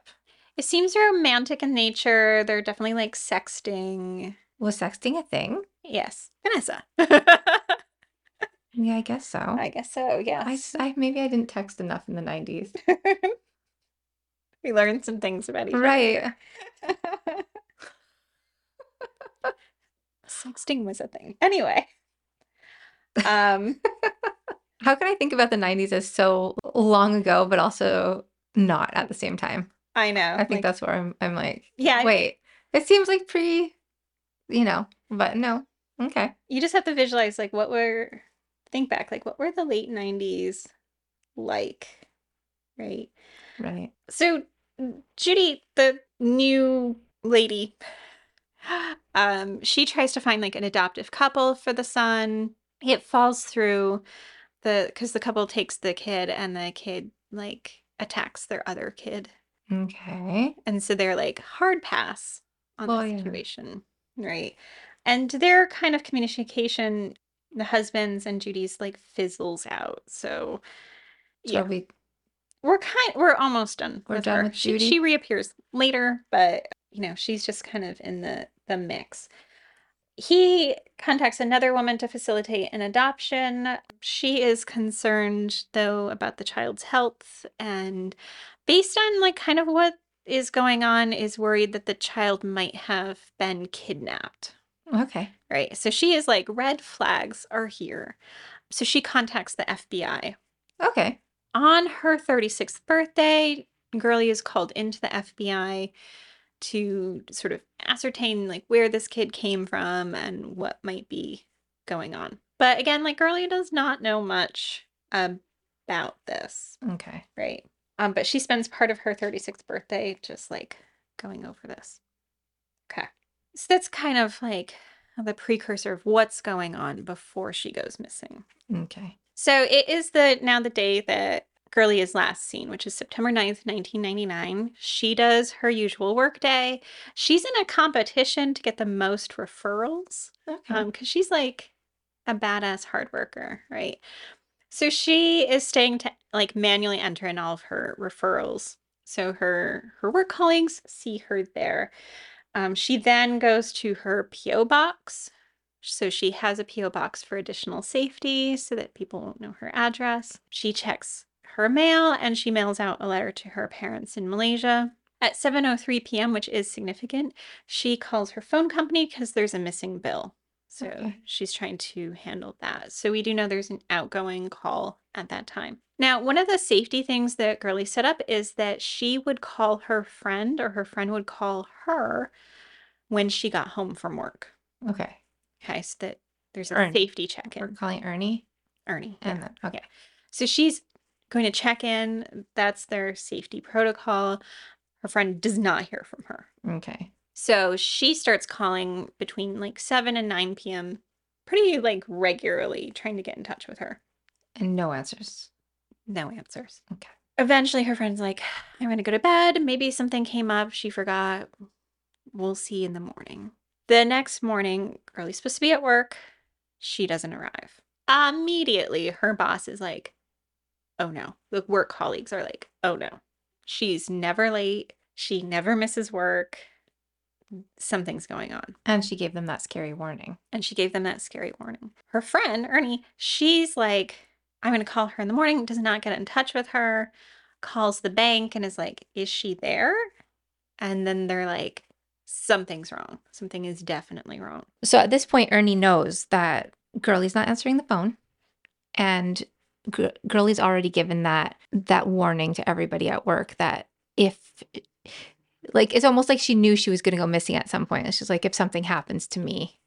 [0.58, 2.44] It seems romantic in nature.
[2.44, 4.36] They're definitely like sexting.
[4.60, 5.64] Was sexting a thing?
[5.84, 6.84] Yes, Vanessa.
[8.78, 9.40] Yeah, I guess so.
[9.40, 10.06] I guess so.
[10.06, 10.48] I, Yes.
[10.48, 12.74] s- I- maybe I didn't text enough in the nineties.
[14.66, 15.84] we learned some things about each other.
[15.84, 16.34] Right.
[20.28, 21.36] Sexting was a thing.
[21.42, 21.88] Anyway.
[23.26, 23.80] Um
[24.82, 29.08] How can I think about the nineties as so long ago, but also not at
[29.08, 29.72] the same time?
[29.96, 30.34] I know.
[30.36, 31.16] I think like, that's where I'm.
[31.22, 32.38] I'm like, yeah, I- wait,
[32.74, 33.74] it seems like pre,
[34.50, 35.64] you know, but no.
[36.02, 36.34] Okay.
[36.50, 38.12] you just have to visualize like what were
[38.70, 40.68] think back, like what were the late 90s
[41.38, 41.88] like?
[42.78, 43.08] Right.
[43.58, 43.92] Right.
[44.10, 44.44] So
[45.18, 47.76] Judy, the new lady,
[49.14, 52.52] um, she tries to find like an adoptive couple for the son.
[52.82, 54.04] It falls through
[54.64, 59.30] the because the couple takes the kid and the kid like attacks their other kid.
[59.72, 60.56] Okay.
[60.66, 62.42] And so they're like hard pass
[62.78, 63.18] on Well, the yeah.
[63.18, 63.84] situation.
[64.18, 64.56] Right.
[65.06, 67.16] And their kind of communication,
[67.54, 70.04] the husband's and Judy's like fizzles out.
[70.08, 70.62] So
[71.46, 71.88] So yeah, we
[72.66, 74.04] we're kind we're almost done.
[74.08, 74.44] We're with done her.
[74.46, 78.76] with she, she reappears later, but you know, she's just kind of in the the
[78.76, 79.30] mix.
[80.18, 83.78] He contacts another woman to facilitate an adoption.
[84.00, 88.16] She is concerned though about the child's health and
[88.66, 89.94] based on like kind of what
[90.26, 94.56] is going on is worried that the child might have been kidnapped.
[94.92, 95.30] okay.
[95.52, 95.78] Right.
[95.78, 98.18] So she is like red flags are here.
[98.72, 100.36] So she contacts the FBI
[100.84, 101.20] Okay.
[101.56, 103.66] On her 36th birthday,
[103.98, 105.92] Girly is called into the FBI
[106.62, 111.46] to sort of ascertain like where this kid came from and what might be
[111.88, 112.40] going on.
[112.60, 117.24] But again, like Girly does not know much about this, Okay.
[117.38, 117.64] right?
[117.98, 120.78] Um, but she spends part of her 36th birthday just like
[121.18, 122.02] going over this.
[122.92, 123.08] Okay.
[123.56, 124.76] So that's kind of like
[125.24, 128.44] the precursor of what's going on before she goes missing.
[128.74, 129.20] Okay.
[129.36, 133.32] So it is the now the day that Girly is last seen, which is September
[133.32, 134.72] 9th, 1999.
[134.80, 136.82] She does her usual work day.
[137.16, 140.74] She's in a competition to get the most referrals Okay.
[140.76, 141.72] um she's like
[142.28, 143.98] a badass hard worker, right?
[144.70, 149.94] So she is staying to like manually enter in all of her referrals So her
[150.02, 151.92] her work colleagues see her there.
[152.56, 155.32] Um, she then goes to her PO box.
[155.86, 159.72] So she has a PO box for additional safety so that people won't know her
[159.74, 160.40] address.
[160.50, 161.26] She checks
[161.56, 164.94] her mail and she mails out a letter to her parents in Malaysia.
[165.22, 167.34] At 7:03 p.m., which is significant,
[167.66, 170.36] she calls her phone company because there's a missing bill.
[170.68, 171.22] So Okay.
[171.24, 172.92] she's trying to handle that.
[172.92, 175.78] So we do know there's an outgoing call at that time.
[175.98, 179.78] Now, one of the safety things that Girly set up is that she would call
[179.78, 182.32] her friend or her friend would call her
[183.08, 184.52] when she got home from work.
[184.90, 185.18] Okay.
[185.68, 186.20] Okay, so that
[186.54, 187.62] there's a safety check in.
[187.62, 188.46] We're calling Ernie.
[188.88, 189.18] Ernie.
[189.22, 189.48] And yeah.
[189.48, 189.82] then okay.
[190.32, 190.82] So she's
[191.30, 192.46] going to check in.
[192.56, 194.42] That's their safety protocol.
[195.02, 196.46] Her friend does not hear from her.
[196.68, 197.12] Okay.
[197.34, 201.00] So she starts calling between like 7 and 9 p.m.
[201.46, 204.00] pretty like regularly, trying to get in touch with her.
[204.56, 205.50] And no answers.
[206.08, 206.82] No answers.
[206.94, 207.10] Okay.
[207.38, 208.42] Eventually, her friend's like,
[208.80, 209.62] I'm going to go to bed.
[209.62, 210.72] Maybe something came up.
[210.72, 211.50] She forgot.
[212.32, 213.52] We'll see in the morning.
[213.88, 216.18] The next morning, Girly's supposed to be at work.
[216.80, 217.82] She doesn't arrive.
[218.10, 220.14] Immediately, her boss is like,
[221.00, 221.36] oh no.
[221.52, 223.10] The work colleagues are like, oh no.
[223.66, 224.94] She's never late.
[225.14, 226.58] She never misses work.
[227.80, 228.76] Something's going on.
[228.86, 230.38] And she gave them that scary warning.
[230.52, 231.92] And she gave them that scary warning.
[232.08, 234.16] Her friend, Ernie, she's like,
[234.64, 237.12] I'm going to call her in the morning, does not get in touch with her,
[237.62, 239.94] calls the bank and is like, Is she there?
[240.80, 241.84] And then they're like,
[242.26, 243.20] Something's wrong.
[243.32, 244.66] Something is definitely wrong.
[244.84, 248.18] So at this point, Ernie knows that Girly's not answering the phone,
[248.96, 249.44] and
[249.90, 254.64] Gr- Girly's already given that that warning to everybody at work that if,
[255.74, 258.08] like, it's almost like she knew she was going to go missing at some point.
[258.08, 259.80] It's just like if something happens to me,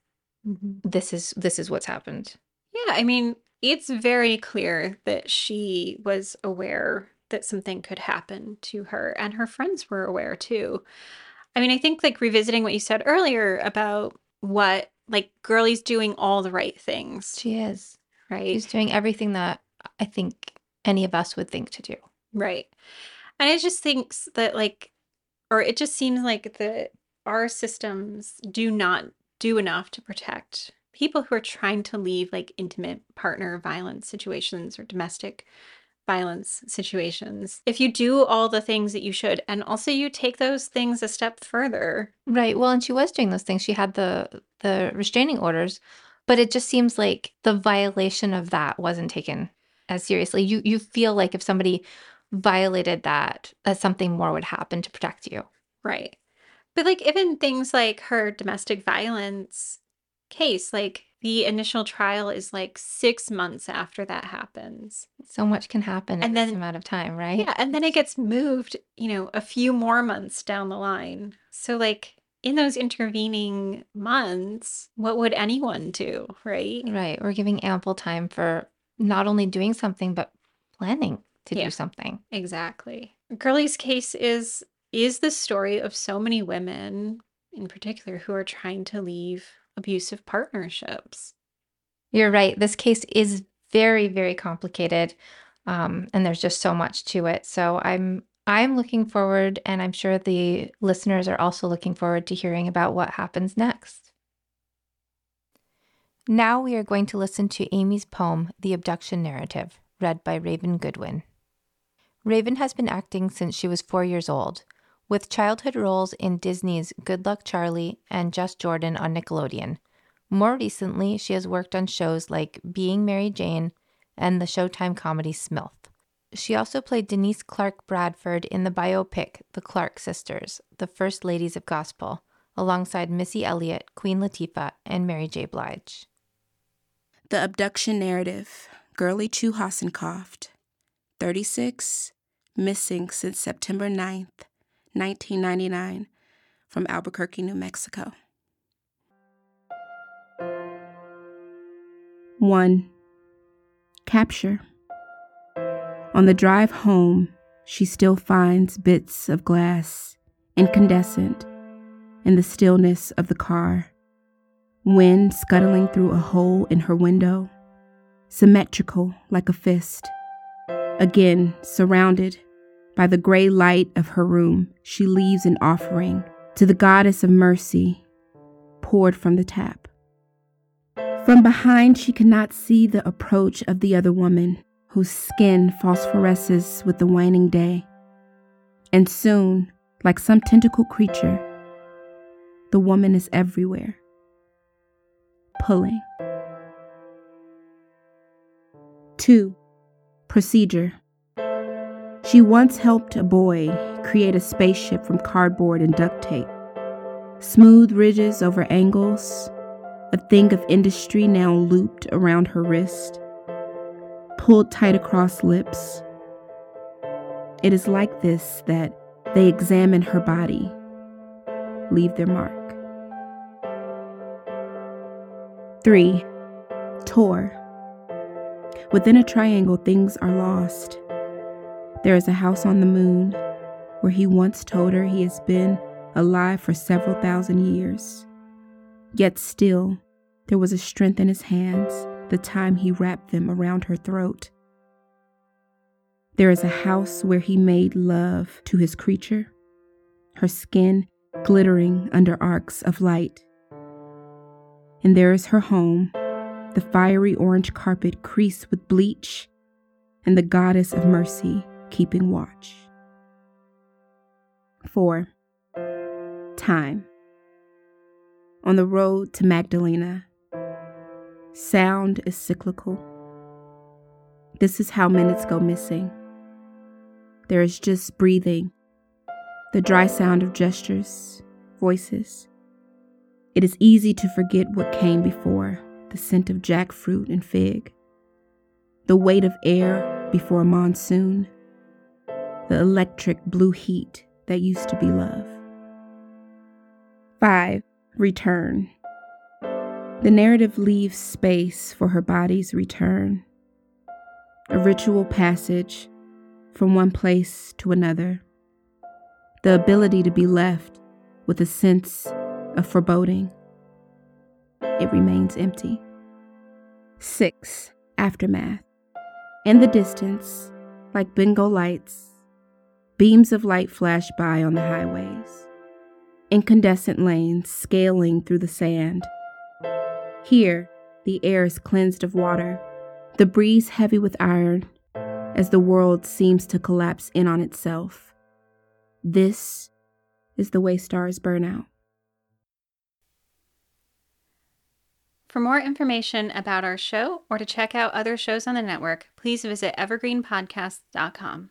[0.46, 0.88] mm-hmm.
[0.88, 2.36] this is this is what's happened.
[2.72, 8.84] Yeah, I mean, it's very clear that she was aware that something could happen to
[8.84, 10.84] her, and her friends were aware too.
[11.56, 16.14] I mean, I think like revisiting what you said earlier about what like Girly's doing
[16.14, 17.98] all the right things, She is.
[18.30, 18.46] right?
[18.46, 19.60] She's doing everything that
[19.98, 20.52] I think
[20.84, 21.94] any of us would think to do.
[22.32, 22.66] Right.
[23.40, 24.90] And it just thinks that like
[25.50, 26.90] or it just seems like that
[27.26, 29.06] our systems do not
[29.38, 34.78] do enough to protect people who are trying to leave like intimate partner violence situations
[34.78, 35.46] or domestic
[36.08, 37.60] violence situations.
[37.66, 41.02] If you do all the things that you should and also you take those things
[41.02, 42.12] a step further.
[42.26, 42.58] Right.
[42.58, 43.62] Well, and she was doing those things.
[43.62, 45.80] She had the the restraining orders,
[46.26, 49.50] but it just seems like the violation of that wasn't taken
[49.90, 50.42] as seriously.
[50.42, 51.84] You you feel like if somebody
[52.32, 55.44] violated that, that something more would happen to protect you.
[55.84, 56.16] Right.
[56.74, 59.78] But like even things like her domestic violence
[60.30, 65.06] case, like the initial trial is like 6 months after that happens.
[65.28, 67.40] So much can happen in And this then- amount of time, right?
[67.40, 71.34] Yeah, and then it gets moved, you know, a few more months down the line.
[71.50, 76.82] So like in those intervening months, what would anyone do, right?
[76.86, 77.20] Right.
[77.20, 80.32] We're giving ample time for not only doing something but
[80.76, 81.64] planning to Yeah.
[81.64, 82.20] do something.
[82.30, 83.16] Exactly.
[83.36, 87.20] Girly's case is is the story of so many women
[87.52, 89.44] in particular who are trying to leave
[89.78, 91.34] abusive partnerships.
[92.12, 92.58] You're right.
[92.58, 95.14] This case is very, very complicated,
[95.66, 97.46] um, and there's just so much to it.
[97.46, 102.34] So I'm I'm looking forward, and I'm sure the listeners are also looking forward to
[102.34, 104.12] hearing about what happens next.
[106.26, 110.78] Now we are going to listen to Aimee's poem, "The Abduction Narrative," read by Raven
[110.78, 111.22] Goodwin.
[112.24, 114.64] Raven has been acting since she was four years old,
[115.08, 119.78] with childhood roles in Disney's Good Luck Charlie and Just Jordan on Nickelodeon.
[120.30, 123.72] More recently, she has worked on shows like Being Mary Jane
[124.16, 125.70] and the Showtime comedy SMILF.
[126.34, 131.56] She also played Denise Clark Bradford in the biopic The Clark Sisters, the First Ladies
[131.56, 132.22] of Gospel,
[132.56, 135.46] alongside Missy Elliott, Queen Latifah, and Mary J.
[135.46, 136.06] Blige.
[137.30, 140.48] The Abduction Narrative, Girly Chew Hossencofft,
[141.20, 142.12] 36,
[142.56, 144.47] missing since September 9th,
[144.92, 146.06] 1999,
[146.68, 148.12] from Albuquerque, New Mexico.
[152.38, 152.90] 1.
[154.06, 154.60] Capture.
[156.14, 157.28] On the drive home,
[157.64, 160.16] she still finds bits of glass,
[160.56, 161.44] incandescent,
[162.24, 163.92] in the stillness of the car
[164.88, 167.48] wind scuttling through a hole in her window,
[168.28, 170.08] symmetrical like a fist.
[170.98, 172.38] Again, surrounded
[172.98, 176.24] by the gray light of her room, she leaves an offering
[176.56, 178.04] to the goddess of mercy,
[178.82, 179.86] poured from the tap.
[181.24, 186.98] From behind, she cannot see the approach of the other woman, whose skin phosphoresces with
[186.98, 187.86] the waning day.
[188.92, 189.70] And soon,
[190.02, 191.38] like some tentacle creature,
[192.72, 193.96] the woman is everywhere,
[195.62, 196.00] pulling.
[199.18, 199.54] 2.
[200.26, 200.94] Procedure.
[202.30, 203.68] She once helped a boy
[204.04, 206.46] create a spaceship from cardboard and duct tape.
[207.38, 209.48] Smooth ridges over angles,
[210.12, 213.18] a thing of industry now looped around her wrist,
[214.36, 216.02] pulled tight across lips.
[217.62, 218.92] It is like this that
[219.34, 220.70] they examine her body,
[221.90, 222.52] leave their mark.
[225.82, 226.22] 3.
[227.06, 227.54] Tor.
[228.92, 230.98] Within a triangle, things are lost.
[232.04, 233.32] There is a house on the moon
[234.00, 235.78] where he once told her he has been
[236.14, 238.26] alive for several thousand years.
[239.14, 239.98] Yet still,
[240.46, 241.92] there was a strength in his hands
[242.28, 244.50] the time he wrapped them around her throat.
[246.36, 249.50] There is a house where he made love to his creature,
[250.36, 251.08] her skin
[251.42, 253.44] glittering under arcs of light.
[255.02, 256.12] And there is her home,
[256.74, 259.48] the fiery orange carpet creased with bleach,
[260.24, 262.74] and the goddess of mercy keeping watch.
[264.86, 265.28] 4.
[266.56, 267.04] Time.
[268.64, 270.26] On the road to Magdalena,
[271.52, 272.98] sound is cyclical.
[274.60, 276.10] This is how minutes go missing.
[277.48, 278.72] There is just breathing,
[279.72, 281.42] the dry sound of gestures,
[281.78, 282.48] voices.
[283.54, 285.80] It is easy to forget what came before
[286.10, 287.92] the scent of jackfruit and fig,
[289.06, 291.46] the weight of air before a monsoon,
[292.68, 295.46] the electric blue heat that used to be love.
[297.40, 297.82] 5.
[298.16, 298.90] Return.
[300.22, 303.44] The narrative leaves space for her body's return,
[304.68, 306.08] a ritual passage
[306.74, 308.42] from one place to another,
[309.62, 310.98] the ability to be left
[311.46, 312.26] with a sense
[312.76, 313.50] of foreboding.
[314.82, 316.00] It remains empty.
[317.20, 317.92] 6.
[318.18, 318.82] Aftermath.
[319.64, 320.72] In the distance,
[321.14, 322.37] like bingo lights,
[323.18, 325.66] Beams of light flash by on the highways,
[326.52, 329.24] incandescent lanes scaling through the sand.
[330.44, 330.88] Here,
[331.24, 332.80] the air is cleansed of water,
[333.36, 338.32] the breeze heavy with iron, as the world seems to collapse in on itself.
[339.24, 339.90] This
[340.56, 341.86] is the way stars burn out.
[345.48, 349.26] For more information about our show or to check out other shows on the network,
[349.34, 351.70] please visit evergreenpodcast.com.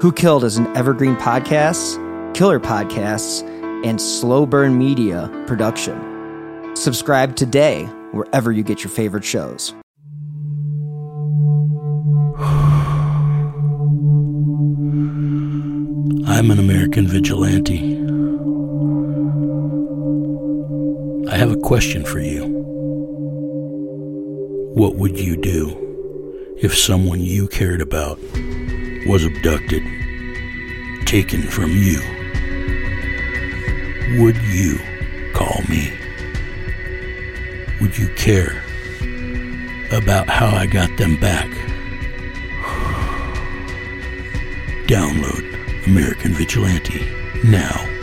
[0.00, 1.96] Who Killed is an evergreen podcasts,
[2.32, 3.42] killer podcasts,
[3.84, 6.76] and slow burn media production.
[6.76, 7.82] Subscribe today
[8.12, 9.74] wherever you get your favorite shows.
[16.28, 17.98] I'm an American vigilante.
[21.28, 22.46] I have a question for you.
[24.76, 28.20] What would you do if someone you cared about
[29.06, 29.82] was abducted,
[31.06, 32.00] taken from you,
[34.20, 34.78] would you
[35.32, 35.92] call me?
[37.80, 38.64] Would you care
[39.92, 41.48] about how I got them back?
[44.86, 47.06] Download American Vigilante
[47.44, 47.97] now.